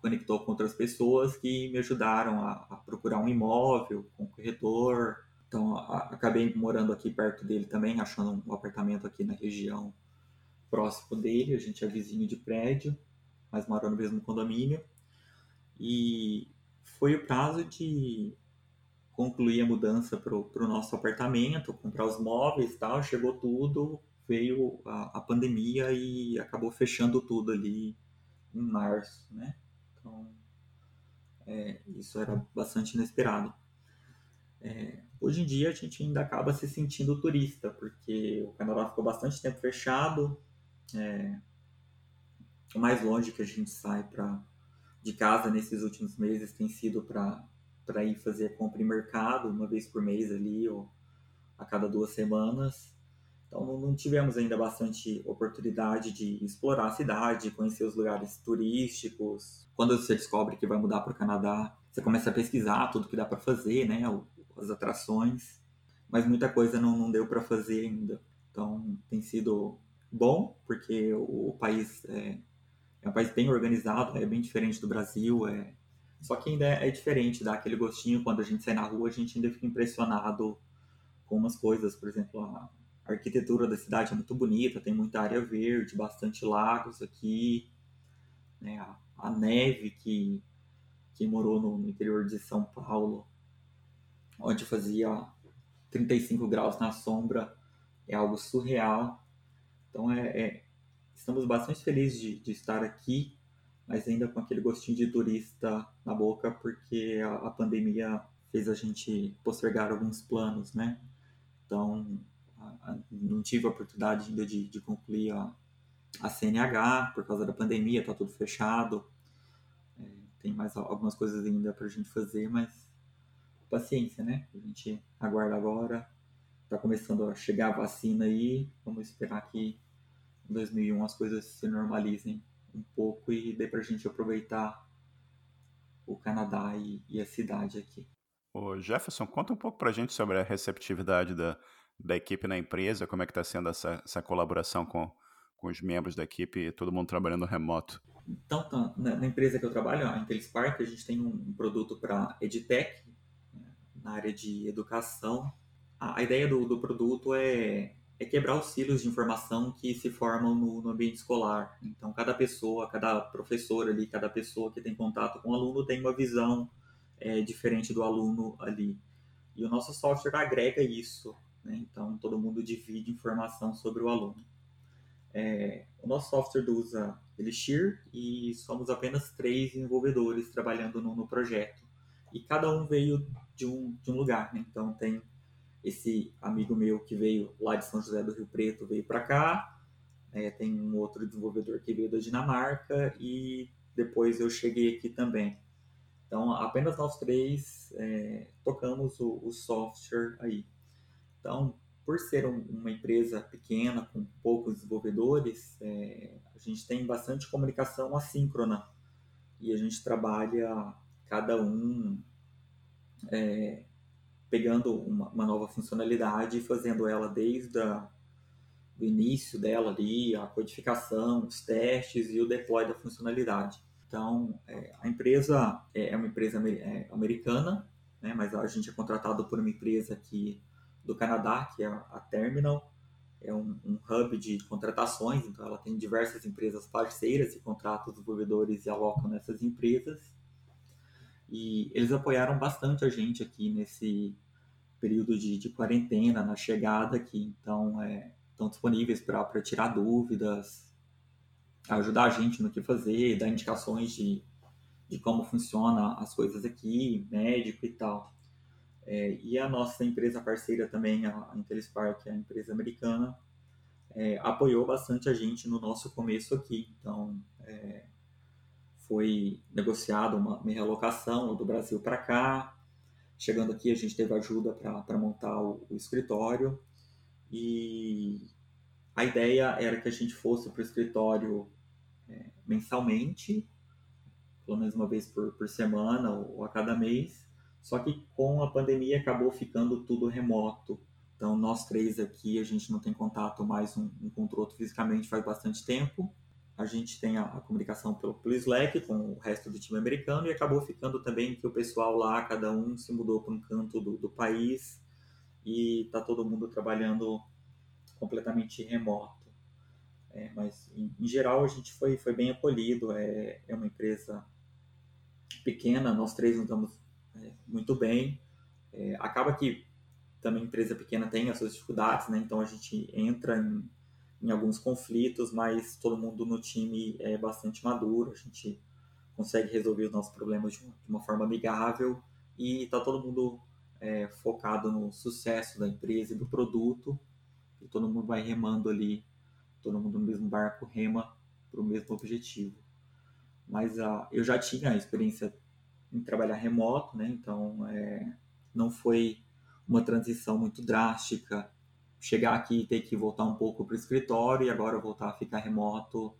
[0.00, 5.24] conectou com outras pessoas que me ajudaram a, a procurar um imóvel com um corretor.
[5.46, 9.92] Então, acabei morando aqui perto dele também, achando um apartamento aqui na região
[10.70, 11.54] próximo dele.
[11.54, 12.96] A gente é vizinho de prédio,
[13.50, 14.82] mas mora no mesmo condomínio.
[15.78, 16.48] E
[16.84, 18.34] foi o prazo de
[19.12, 23.02] concluir a mudança para o nosso apartamento, comprar os móveis e tal.
[23.02, 27.96] Chegou tudo, veio a, a pandemia e acabou fechando tudo ali
[28.54, 29.56] em março, né?
[29.94, 30.30] Então,
[31.46, 33.52] é, isso era bastante inesperado.
[34.60, 39.04] É, hoje em dia a gente ainda acaba se sentindo turista, porque o Canadá ficou
[39.04, 40.40] bastante tempo fechado.
[40.94, 41.38] É,
[42.74, 44.42] o mais longe que a gente sai pra,
[45.02, 49.86] de casa nesses últimos meses tem sido para ir fazer compra em mercado, uma vez
[49.86, 50.90] por mês ali, ou
[51.56, 52.94] a cada duas semanas.
[53.46, 59.66] Então não tivemos ainda bastante oportunidade de explorar a cidade, conhecer os lugares turísticos.
[59.74, 63.16] Quando você descobre que vai mudar para o Canadá, você começa a pesquisar tudo que
[63.16, 64.02] dá para fazer, né,
[64.56, 65.58] as atrações.
[66.10, 68.20] Mas muita coisa não, não deu para fazer ainda.
[68.50, 69.78] Então tem sido
[70.10, 72.38] bom, porque o, país é,
[73.02, 75.74] é, um país bem organizado, é bem diferente do Brasil, é
[76.20, 79.08] só que ainda é, é diferente, dá aquele gostinho quando a gente sai na rua,
[79.08, 80.58] a gente ainda fica impressionado
[81.26, 82.70] com umas coisas, por exemplo, a,
[83.04, 87.70] a arquitetura da cidade é muito bonita, tem muita área verde, bastante lagos aqui,
[88.60, 88.78] né?
[88.78, 90.42] a, a, neve que
[91.14, 93.26] quem morou no, no interior de São Paulo,
[94.38, 95.26] onde fazia
[95.90, 97.56] 35 graus na sombra,
[98.06, 99.24] é algo surreal.
[99.98, 100.64] Então é, é
[101.12, 103.36] estamos bastante felizes de, de, estar aqui,
[103.84, 108.22] mas ainda com aquele gostinho de turista na boca, porque a, a pandemia
[108.52, 111.00] fez a gente postergar alguns planos, né?
[111.66, 112.16] Então
[113.10, 115.52] não tive a oportunidade ainda de, de concluir a,
[116.20, 119.04] a CNH por causa da pandemia, tá tudo fechado.
[119.98, 120.04] É,
[120.38, 122.88] tem mais algumas coisas ainda para a gente fazer, mas
[123.68, 124.46] paciência, né?
[124.54, 126.08] A gente aguarda agora.
[126.70, 129.76] Tá começando a chegar a vacina aí, vamos esperar que
[130.48, 132.42] em 2001 as coisas se normalizem
[132.74, 134.86] um pouco e dê para a gente aproveitar
[136.06, 138.06] o Canadá e, e, a cidade aqui.
[138.54, 141.58] O Jefferson, conta um pouco para a gente sobre a receptividade da,
[141.98, 145.10] da equipe na empresa, como é que está sendo essa, essa colaboração com,
[145.56, 148.00] com os membros da equipe e todo mundo trabalhando remoto.
[148.26, 151.54] Então, tá, na, na, empresa que eu trabalho, a IntelliSpark, a gente tem um, um
[151.54, 153.04] produto para EdTech,
[153.54, 155.52] né, na área de educação.
[156.00, 160.10] A, a ideia do, do produto é é quebrar os cílios de informação que se
[160.10, 161.78] formam no, no, ambiente escolar.
[161.82, 166.00] Então, cada pessoa, cada professor ali, cada pessoa que tem contato com o aluno tem
[166.00, 166.68] uma visão
[167.20, 168.98] é, diferente do aluno ali.
[169.54, 171.36] E o nosso software agrega isso.
[171.64, 171.76] Né?
[171.76, 174.44] Então, todo mundo divide informação sobre o aluno.
[175.32, 181.86] É, o nosso software usa Elixir e somos apenas três desenvolvedores trabalhando no, no projeto.
[182.32, 184.52] E cada um veio de um, de um lugar.
[184.52, 184.64] Né?
[184.68, 185.22] Então, tem
[185.82, 189.80] esse amigo meu que veio lá de São José do Rio Preto veio para cá.
[190.32, 195.58] É, tem um outro desenvolvedor que veio da Dinamarca e depois eu cheguei aqui também.
[196.26, 200.66] Então, apenas nós três é, tocamos o, o, software aí.
[201.40, 201.74] Então,
[202.04, 208.14] por ser um, uma empresa pequena, com poucos desenvolvedores, é, a gente tem bastante comunicação
[208.14, 208.86] assíncrona
[209.58, 210.94] e a gente trabalha
[211.26, 212.22] cada um
[213.32, 213.84] é,
[214.50, 221.46] pegando uma, uma nova funcionalidade e fazendo ela desde o início dela ali, a codificação,
[221.46, 223.80] os testes e o deploy da funcionalidade.
[224.06, 227.88] Então, é, a empresa é, é uma empresa é, americana,
[228.20, 230.60] né, mas a gente é contratado por uma empresa aqui
[231.04, 232.92] do Canadá, que é a Terminal,
[233.40, 238.14] é um, um, hub de contratações, então ela tem diversas empresas parceiras e contrata os
[238.14, 240.32] desenvolvedores e alocam nessas empresas.
[241.48, 244.36] E eles apoiaram bastante a gente aqui nesse
[245.00, 247.54] período de, de quarentena, na chegada aqui.
[247.60, 250.92] Então, é, estão disponíveis para tirar dúvidas,
[251.88, 254.42] ajudar a gente no que fazer, dar indicações de,
[255.08, 258.34] de como funciona as coisas aqui, médico e tal.
[259.06, 263.38] É, e a nossa empresa parceira também, a IntelliSpark, a empresa americana,
[264.14, 266.94] é, apoiou bastante a gente no nosso começo aqui.
[267.00, 268.04] Então, é,
[269.08, 272.78] foi negociada uma, uma realocação do Brasil para cá.
[273.38, 276.78] Chegando aqui, a gente teve ajuda para montar o, o, escritório
[277.50, 278.46] e
[279.16, 281.70] a ideia era que a gente fosse para o escritório
[282.28, 283.66] é, mensalmente,
[284.66, 287.48] pelo menos uma vez por, por semana ou, ou a cada mês.
[287.80, 291.00] Só que com a pandemia acabou ficando tudo remoto.
[291.36, 294.76] Então, nós três aqui, a gente não tem contato mais um, um com o outro
[294.76, 296.34] fisicamente faz bastante tempo
[296.78, 300.46] a gente tem a, a comunicação pelo, pelo, Slack com o resto do time americano
[300.46, 304.00] e acabou ficando também que o pessoal lá, cada um se mudou para um canto
[304.00, 305.02] do, do país
[305.66, 307.40] e está todo mundo trabalhando
[308.20, 309.48] completamente remoto.
[310.30, 313.10] É, mas, em, em, geral, a gente foi, foi bem acolhido.
[313.10, 314.46] É, é uma empresa
[315.64, 316.92] pequena, nós três nos damos
[317.34, 318.40] é, muito bem.
[318.92, 319.84] É, acaba que
[320.40, 322.38] também empresa pequena tem as suas dificuldades, né?
[322.38, 323.90] então a gente entra em
[324.42, 328.80] em alguns conflitos, mas todo mundo no time é bastante maduro, a gente
[329.36, 332.22] consegue resolver os nossos problemas de uma, de uma forma amigável
[332.56, 333.60] e está todo mundo
[334.00, 337.18] é, focado no sucesso da empresa e do produto
[337.80, 339.24] e todo mundo vai remando ali,
[339.82, 341.36] todo mundo no mesmo barco rema
[341.70, 342.76] para o mesmo objetivo.
[343.68, 345.54] Mas uh, eu já tinha a experiência
[346.12, 347.28] em trabalhar remoto, né?
[347.28, 348.34] então é,
[348.74, 349.38] não foi
[349.86, 351.70] uma transição muito drástica
[352.20, 355.32] chegar aqui e ter que voltar um pouco para o escritório e agora voltar a
[355.32, 356.36] ficar remoto,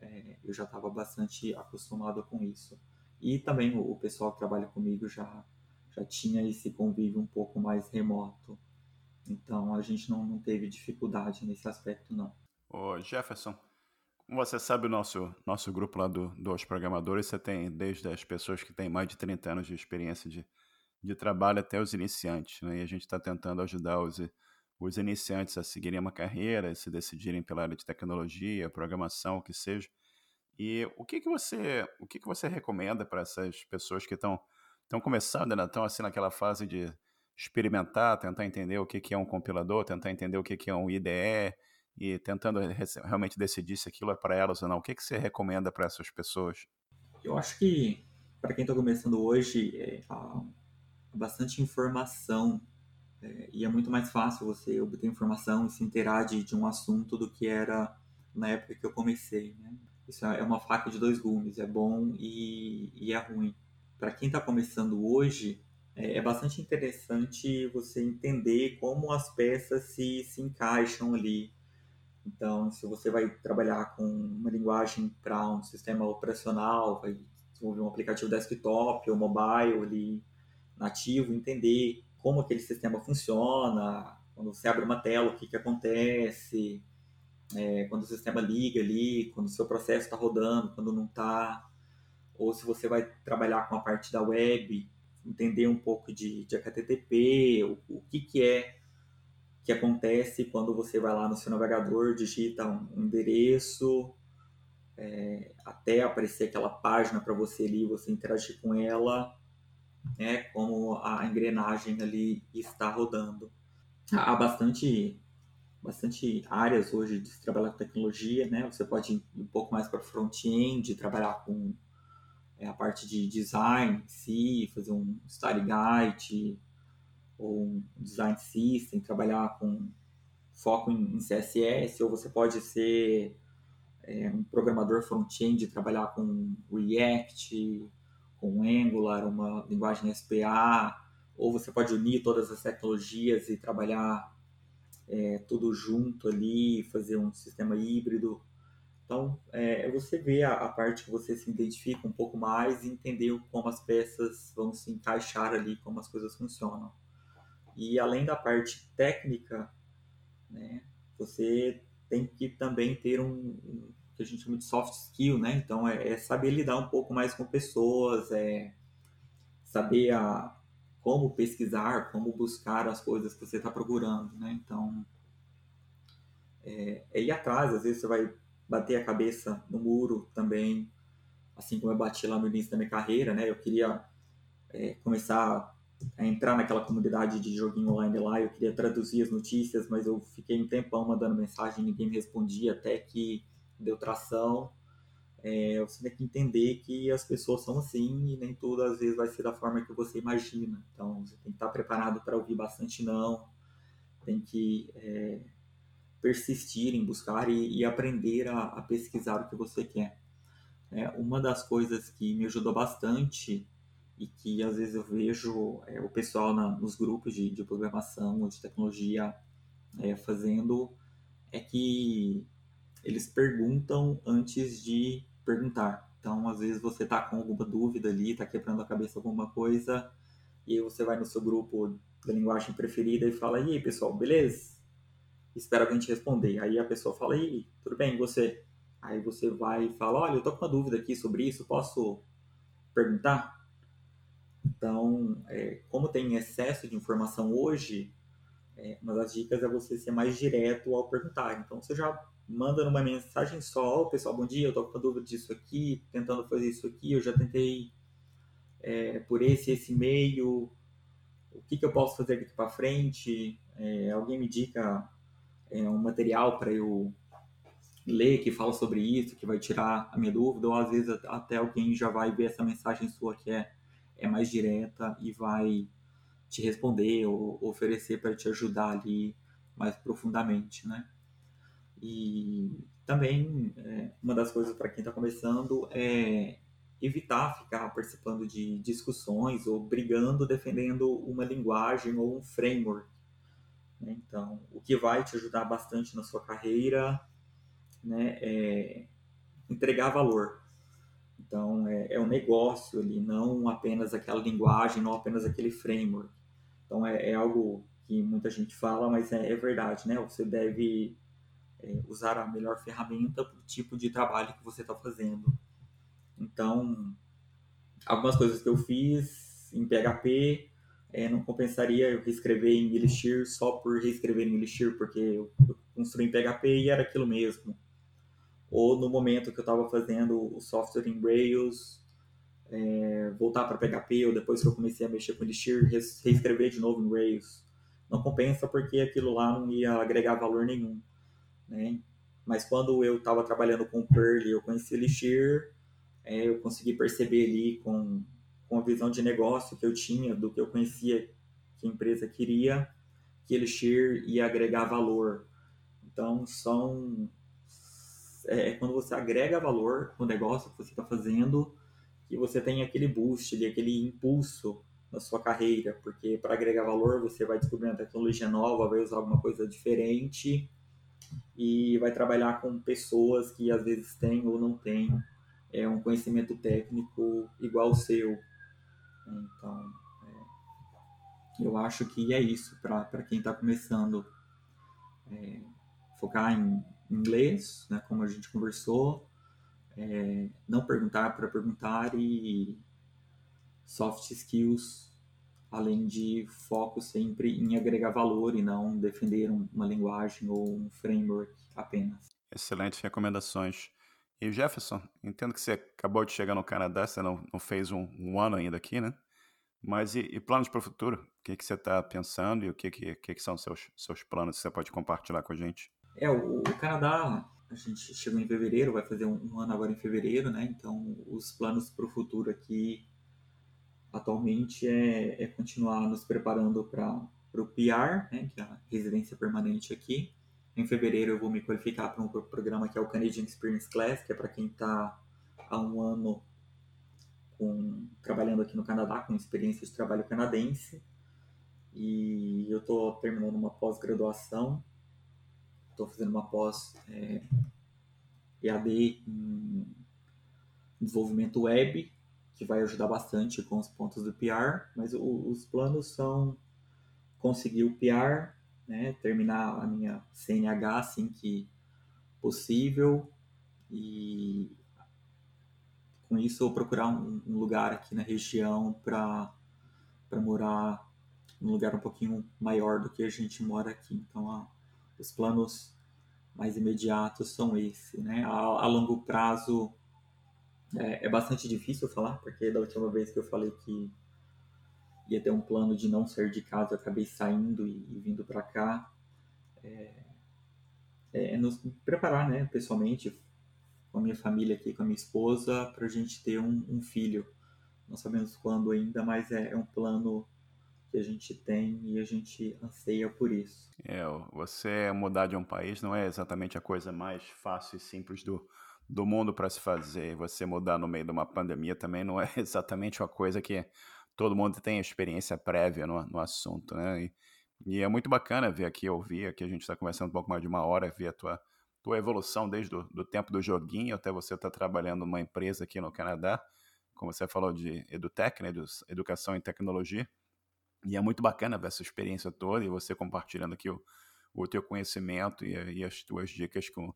[0.00, 2.78] é, eu já estava bastante acostumado com isso.
[3.20, 5.44] E também o, o, pessoal que trabalha comigo já,
[5.90, 8.58] já tinha esse convívio um pouco mais remoto.
[9.28, 12.34] Então a gente não, não teve dificuldade nesse aspecto, não.
[12.68, 13.56] Ô Jefferson,
[14.26, 18.24] como você sabe, o nosso, nosso grupo lá do, dos programadores, você tem desde as
[18.24, 20.46] pessoas que têm mais de 30 anos de experiência de,
[21.02, 22.78] de trabalho até os iniciantes, né?
[22.78, 24.18] E a gente está tentando ajudar os
[24.78, 29.54] os iniciantes a seguirem uma carreira, se decidirem pela área de tecnologia, programação, o que
[29.54, 29.88] seja.
[30.58, 34.38] E o que, que você o que, que você recomenda para essas pessoas que estão
[34.82, 36.92] estão começando, estão assim naquela fase de
[37.36, 40.74] experimentar, tentar entender o que, que é um compilador, tentar entender o que, que é
[40.74, 41.54] um IDE
[41.96, 42.60] e tentando
[43.04, 44.78] realmente decidir se aquilo é para elas ou não.
[44.78, 46.66] O que, que você recomenda para essas pessoas?
[47.22, 48.06] Eu acho que
[48.40, 50.42] para quem está começando hoje, é, há
[51.14, 52.60] bastante informação
[53.24, 56.66] é, e é muito mais fácil você obter informação e se inteirar de, de um
[56.66, 57.96] assunto do que era
[58.34, 59.54] na época que eu comecei.
[59.58, 59.74] Né?
[60.06, 63.54] Isso é uma faca de dois gumes, é bom e, e é ruim.
[63.98, 65.62] Para quem está começando hoje,
[65.96, 71.50] é, é, bastante interessante você entender como as peças se, se encaixam ali.
[72.26, 77.16] Então, se você vai trabalhar com uma linguagem para um sistema operacional, vai
[77.52, 80.22] desenvolver um aplicativo desktop ou mobile ali
[80.76, 86.82] nativo, entender como aquele sistema funciona, quando você abre uma tela, o que, que acontece,
[87.54, 91.68] é, quando o sistema liga ali, quando o seu processo está rodando, quando não está,
[92.38, 94.90] ou se você vai trabalhar com a parte da web,
[95.22, 98.74] entender um pouco de, de HTTP, o, o que, que é
[99.62, 104.14] que acontece quando você vai lá no seu navegador, digita um, endereço,
[104.96, 109.38] é, até aparecer aquela página para você ali, você interagir com ela,
[110.18, 113.50] né, como a engrenagem ali está rodando.
[114.12, 115.20] Há bastante,
[115.82, 118.70] bastante áreas hoje de trabalhar com tecnologia, né?
[118.70, 121.74] Você pode ir um pouco mais para front-end, trabalhar com
[122.58, 126.58] é, a parte de design em si, fazer um study guide,
[127.38, 129.88] ou um design system, trabalhar com
[130.52, 133.36] foco em, em CSS, ou você pode ser
[134.02, 137.90] é, um programador front-end, trabalhar com React,
[138.44, 140.94] com Angular, uma linguagem SPA,
[141.34, 144.30] ou você pode unir todas as tecnologias e trabalhar
[145.08, 148.42] é, tudo junto ali, fazer um sistema híbrido.
[149.06, 152.84] Então, é, é você ver a, a, parte que você se identifica um pouco mais
[152.84, 156.92] e entender como as peças vão se encaixar ali, como as coisas funcionam.
[157.74, 159.72] E além da parte técnica,
[160.50, 160.84] né,
[161.18, 165.56] você tem que também ter um, um que a gente chama de soft skill, né?
[165.56, 168.74] Então é, é saber lidar um pouco mais com pessoas, é
[169.64, 170.56] saber a,
[171.00, 174.52] como pesquisar, como buscar as coisas que você está procurando, né?
[174.52, 175.04] Então
[176.62, 178.32] é, é ir atrás, às vezes você vai
[178.68, 180.90] bater a cabeça no muro também,
[181.56, 183.48] assim como eu bati lá no início da minha carreira, né?
[183.48, 184.04] Eu queria
[184.70, 185.74] é, começar
[186.16, 190.20] a entrar naquela comunidade de joguinho online lá, eu queria traduzir as notícias, mas eu
[190.34, 193.44] fiquei um tempão mandando mensagem, ninguém me respondia, até que
[193.78, 194.72] deu tração.
[195.42, 199.14] É, você tem que entender que as pessoas são assim e nem tudo às vezes
[199.14, 200.82] vai ser da forma que você imagina.
[200.94, 203.46] Então você tem que estar preparado para ouvir bastante não,
[204.24, 205.40] tem que é,
[206.22, 210.18] persistir em buscar e, e aprender a, a, pesquisar o que você quer.
[210.90, 213.68] É, uma das coisas que me ajudou bastante
[214.18, 218.40] e que às vezes eu vejo é, o pessoal na, nos grupos de, de programação
[218.40, 219.34] ou de tecnologia
[219.98, 220.90] é, fazendo
[221.52, 222.46] é que
[223.04, 226.10] eles perguntam antes de perguntar.
[226.18, 230.10] Então, às vezes você está com alguma dúvida ali, está quebrando a cabeça alguma coisa,
[230.66, 234.16] e aí você vai no seu grupo da linguagem preferida e fala: "E aí, pessoal,
[234.16, 234.74] beleza?"
[235.54, 236.58] Espera alguém te responder.
[236.60, 238.64] Aí a pessoa fala: "E tudo bem, e você?"
[239.02, 242.22] Aí você vai e fala: "Olha, eu tô com uma dúvida aqui sobre isso, posso
[242.94, 243.54] perguntar?"
[244.64, 248.14] Então, é, como tem excesso de informação hoje,
[248.76, 251.60] é, uma das dicas é você ser mais direto ao perguntar.
[251.60, 252.12] Então, você já
[252.48, 256.46] manda numa mensagem só, oh, pessoal, bom dia, eu tô com dúvida disso aqui, tentando
[256.48, 257.92] fazer isso aqui, eu já tentei
[258.80, 260.70] é, por esse esse meio,
[261.52, 263.58] o que, que eu posso fazer daqui para frente?
[263.76, 265.08] É, alguém me indica
[265.70, 267.12] é, um material para eu
[268.06, 271.56] ler que fala sobre isso, que vai tirar a minha dúvida, ou às vezes até
[271.56, 273.72] alguém já vai ver essa mensagem sua que é
[274.16, 275.88] é mais direta e vai
[276.48, 279.36] te responder ou oferecer para te ajudar ali
[279.76, 281.06] mais profundamente, né?
[282.06, 286.58] E também é, uma das coisas para quem está começando é
[287.00, 293.08] evitar ficar participando de discussões ou brigando defendendo uma linguagem ou um framework.
[293.98, 294.18] Né?
[294.28, 297.18] Então, o que vai te ajudar bastante na sua carreira
[298.02, 299.06] né, é
[299.70, 300.62] entregar valor.
[301.40, 306.28] Então, é, é um negócio ali, não apenas aquela linguagem, não apenas aquele framework.
[306.84, 310.16] Então, é, é algo que muita gente fala, mas é, é verdade, né?
[310.16, 311.16] Você deve
[311.84, 315.52] é, usar a melhor ferramenta para o tipo de trabalho que você está fazendo.
[316.38, 317.14] Então,
[318.06, 320.70] algumas coisas que eu fiz em PHP
[321.12, 325.78] é, não compensaria eu reescrever em Elixir só por reescrever em Elixir, porque eu, eu
[325.94, 327.76] construí em PHP e era aquilo mesmo
[328.74, 332.04] ou no momento que eu estava fazendo o software em Rails,
[332.68, 336.80] é, voltar para PHP, ou depois que eu comecei a mexer com Elixir, reescrever de
[336.80, 337.64] novo em Rails.
[338.10, 341.00] Não compensa porque aquilo lá não ia agregar valor nenhum.
[341.68, 342.00] Né?
[342.44, 345.72] Mas quando eu estava trabalhando com Perl eu conheci Elixir,
[346.24, 348.22] é, eu consegui perceber ali com,
[348.68, 351.28] com a visão de negócio que eu tinha, do que eu conhecia
[351.78, 352.88] que a empresa queria,
[353.46, 355.46] que Elixir ia agregar valor.
[356.04, 357.28] Então, são
[358.46, 361.74] é, é quando você agrega valor no negócio que você está fazendo,
[362.28, 367.44] que você tem aquele boost, aquele impulso na sua carreira, porque para agregar valor você
[367.44, 370.68] vai descobrir uma tecnologia nova, vai usar alguma coisa diferente
[371.56, 375.10] e vai trabalhar com pessoas que às vezes têm ou não têm
[375.72, 378.38] é, um conhecimento técnico igual ao seu.
[379.26, 379.92] Então,
[380.28, 384.24] é, eu acho que é isso para quem está começando.
[385.30, 385.60] É,
[386.20, 389.28] focar em inglês, né, como a gente conversou,
[389.96, 392.78] é, não perguntar para perguntar e
[393.84, 395.13] soft skills,
[395.74, 401.52] além de foco sempre em agregar valor e não defender uma linguagem ou um framework
[401.74, 402.34] apenas.
[402.54, 403.90] Excelentes recomendações.
[404.40, 408.08] E Jefferson, entendo que você acabou de chegar no Canadá, você não, não fez um,
[408.18, 409.12] um ano ainda aqui, né?
[409.82, 411.22] Mas e, e planos para o futuro?
[411.22, 414.22] O que, que você está pensando e o que, que, que, que são seus, seus
[414.22, 415.92] planos que você pode compartilhar com a gente?
[416.16, 419.92] É, o, o Canadá, a gente chegou em fevereiro, vai fazer um, um ano agora
[419.92, 420.64] em fevereiro, né?
[420.64, 423.06] Então, os planos para o futuro aqui,
[424.16, 428.50] atualmente, é, é continuar nos preparando para o PR, né?
[428.54, 430.32] Que é a residência permanente aqui.
[430.76, 434.22] Em fevereiro eu vou me qualificar para um programa que é o Canadian Experience Class,
[434.24, 435.20] que é para quem está
[435.70, 436.42] há um ano
[437.56, 441.02] com, trabalhando aqui no Canadá, com experiência de trabalho canadense.
[441.92, 444.82] E eu estou terminando uma pós-graduação
[445.94, 447.40] estou fazendo uma pós é,
[448.62, 449.86] EAD em
[451.00, 452.12] desenvolvimento web,
[452.54, 456.56] que vai ajudar bastante com os pontos do PR, mas o, os planos são
[457.38, 458.54] conseguir o PR,
[458.86, 461.68] né, terminar a minha CNH assim que
[462.40, 463.30] possível
[463.90, 464.70] e
[466.28, 469.52] com isso eu procurar um, um lugar aqui na região para
[470.32, 471.08] morar
[471.60, 474.14] num lugar um pouquinho maior do que a gente mora aqui.
[474.14, 474.68] Então,
[475.18, 475.94] os planos
[476.54, 478.44] mais imediatos são esses, né?
[478.44, 479.92] A, a longo prazo
[480.96, 484.10] é, é, bastante difícil falar, porque da última vez que eu falei que
[485.28, 488.44] ia ter um plano de não sair de casa, eu acabei saindo e, e vindo
[488.44, 489.10] para cá.
[489.82, 490.24] É,
[491.34, 493.36] é, nos preparar, né, pessoalmente,
[494.12, 497.02] com a minha família aqui, com a minha esposa, para a gente ter um, um,
[497.02, 497.44] filho.
[498.08, 500.46] Não sabemos quando ainda, mas é, é um plano
[501.10, 503.90] que a gente tem e a gente anseia por isso.
[504.04, 504.22] É,
[504.52, 508.64] você mudar de um país não é exatamente a coisa mais fácil e simples do,
[509.08, 510.34] do mundo para se fazer.
[510.36, 513.84] Você mudar no meio de uma pandemia também não é exatamente uma coisa que
[514.36, 517.24] todo mundo tem experiência prévia no, no assunto, né?
[517.24, 517.34] E,
[517.86, 520.62] e, é muito bacana ver aqui, ouvir aqui, a gente está conversando um pouco mais
[520.62, 521.60] de uma hora, ver a tua,
[522.02, 525.84] tua evolução desde o do tempo do joguinho até você estar tá trabalhando numa empresa
[525.84, 526.62] aqui no Canadá,
[527.14, 528.72] como você falou de EduTech, né,
[529.08, 530.28] Educação e Tecnologia,
[531.04, 534.02] e é muito bacana ver essa experiência toda e você compartilhando aqui o,
[534.54, 537.12] o teu conhecimento e, e, as tuas dicas com,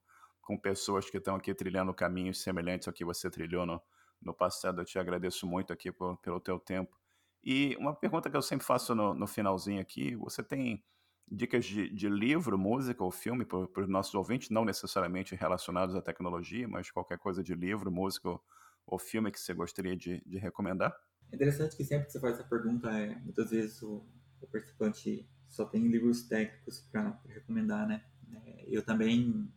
[0.49, 3.79] com pessoas que estão aqui trilhando caminhos semelhantes ao que você trilhou no,
[4.23, 4.81] no passado.
[4.81, 6.97] Eu te agradeço muito aqui por, pelo teu tempo.
[7.45, 10.83] E uma pergunta que eu sempre faço no, no finalzinho aqui, você tem
[11.31, 16.01] dicas de, de livro, música ou filme para os nossos ouvintes, não necessariamente relacionados à
[16.01, 18.31] tecnologia, mas qualquer coisa de livro, música
[18.87, 20.97] ou, filme que você gostaria de, de recomendar?
[21.31, 24.03] É interessante que sempre que você faz essa pergunta, é, muitas vezes o,
[24.41, 28.03] o participante só tem livros técnicos para recomendar, né?
[28.33, 29.53] É, eu também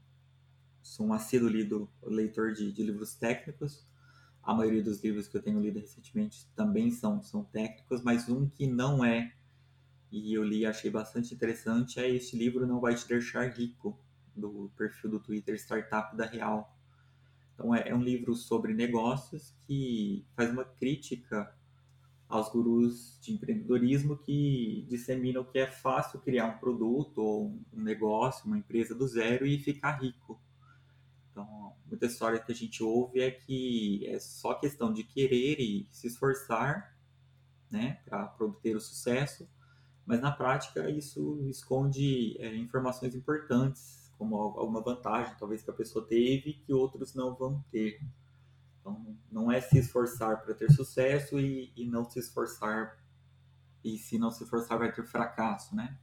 [0.82, 3.86] sou um assíduo lido, leitor de, de, livros técnicos.
[4.44, 8.50] A maioria dos livros que eu tenho lido recentemente também são, são técnicos, mas um
[8.50, 9.34] que não é,
[10.12, 14.00] e eu li e achei bastante interessante, é este livro Não Vai Te Deixar Rico,
[14.36, 16.76] do perfil do Twitter Startup da Real.
[17.54, 21.54] Então é, é um livro sobre negócios que faz uma crítica
[22.28, 28.48] aos gurus de empreendedorismo que disseminam que é fácil criar um produto ou um negócio,
[28.48, 30.42] uma empresa do zero e ficar rico.
[31.32, 35.88] Então, muita história que a gente ouve é que é só questão de querer e
[35.90, 36.98] se esforçar,
[37.70, 39.50] né, para obter o sucesso,
[40.06, 46.06] mas na prática isso esconde é, informações importantes, como alguma vantagem talvez que a pessoa
[46.06, 48.02] teve que outros não vão ter.
[48.80, 53.02] Então, não é se esforçar para ter sucesso e, e não se esforçar,
[53.84, 55.98] e se não se esforçar vai ter fracasso, né?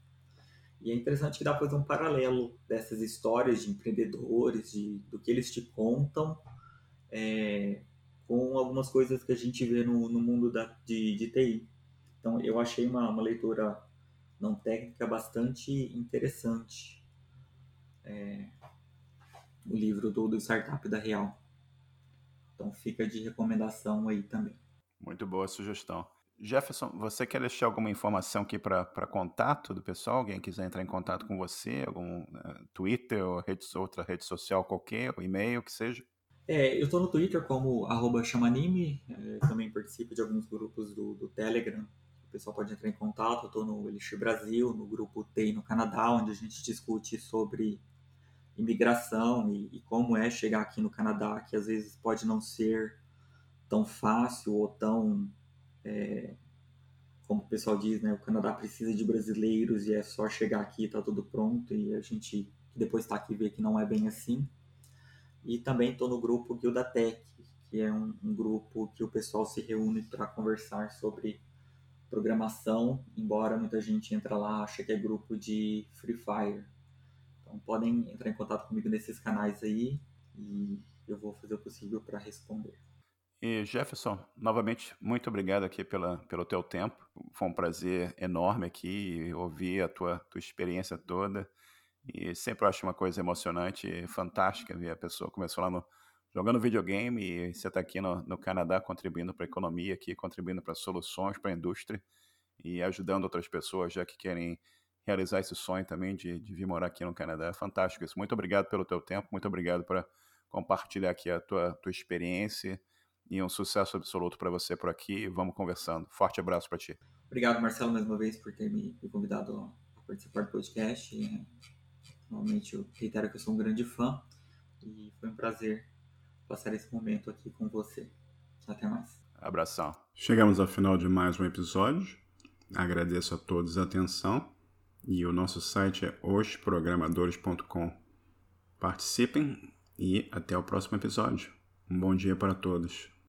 [0.80, 5.18] E é interessante que dá para fazer um paralelo dessas histórias de empreendedores, de, do
[5.18, 6.38] que eles te contam,
[7.10, 7.82] é,
[8.26, 11.68] com algumas coisas que a gente vê no, no mundo da, de, de TI.
[12.20, 13.82] Então, eu achei uma, uma leitura
[14.40, 17.04] não técnica bastante interessante.
[18.04, 18.48] É,
[19.68, 21.40] o livro do, do Startup da Real.
[22.54, 24.58] Então fica de recomendação aí também.
[25.00, 26.06] Muito boa sugestão.
[26.40, 30.18] Jefferson, você quer deixar alguma informação aqui para contato do pessoal?
[30.18, 34.64] Alguém quiser entrar em contato com você, algum uh, Twitter ou rede, outra rede social
[34.64, 36.04] qualquer, ou e-mail, que seja?
[36.46, 41.14] É, eu estou no Twitter como arroba chamanime, é, também participo de alguns grupos do,
[41.14, 41.86] do Telegram,
[42.28, 45.62] o pessoal pode entrar em contato, eu estou no Elixir Brasil, no grupo TEI no
[45.62, 47.80] Canadá, onde a gente discute sobre
[48.56, 52.98] imigração e, e, como é chegar aqui no Canadá, que às vezes pode não ser
[53.68, 55.30] tão fácil ou tão,
[55.88, 56.34] é,
[57.26, 60.84] como o pessoal diz, né, o Canadá precisa de brasileiros e é só chegar aqui
[60.84, 64.48] está tudo pronto e a gente depois está aqui vê que não é bem assim.
[65.44, 67.22] E também estou no grupo Guilda Tech,
[67.70, 71.40] que é um, um grupo que o pessoal se reúne para conversar sobre
[72.10, 76.64] programação, embora muita gente entra lá acha que é grupo de Free Fire.
[77.42, 80.00] Então podem entrar em contato comigo nesses canais aí
[80.36, 82.78] e eu vou fazer o possível para responder.
[83.40, 86.96] E Jefferson, novamente, muito obrigado aqui pela, pelo teu tempo.
[87.32, 91.48] Foi um prazer enorme aqui ouvir a tua, tua experiência toda.
[92.12, 95.84] E sempre acho uma coisa emocionante e fantástica ver a pessoa começou lá no,
[96.34, 100.60] jogando videogame e você está aqui no, no, Canadá contribuindo para a economia, aqui contribuindo
[100.60, 102.02] para soluções para a indústria
[102.64, 104.58] e ajudando outras pessoas já que querem
[105.06, 107.46] realizar esse sonho também de, de vir morar aqui no Canadá.
[107.46, 108.18] É fantástico isso.
[108.18, 110.04] Muito obrigado pelo teu tempo, muito obrigado por
[110.48, 112.80] compartilhar aqui a tua, tua experiência
[113.30, 115.28] e um sucesso absoluto para você por aqui.
[115.28, 116.06] Vamos conversando.
[116.10, 116.98] Forte abraço para ti.
[117.26, 121.14] Obrigado, Marcelo, mais uma vez por ter me, convidado a participar do podcast.
[121.14, 121.46] E,
[122.30, 124.20] normalmente eu reitero que eu sou um grande fã
[124.82, 125.86] e foi um prazer
[126.46, 128.10] passar esse momento aqui com você.
[128.66, 129.18] Até mais.
[129.34, 129.94] Abração.
[130.14, 132.18] Chegamos ao final de mais um episódio.
[132.74, 134.52] Agradeço a todos a atenção
[135.06, 137.92] e o nosso site é hosprogramadores.com.
[138.78, 141.52] Participem e até o próximo episódio.
[141.90, 143.17] Um bom dia para todos.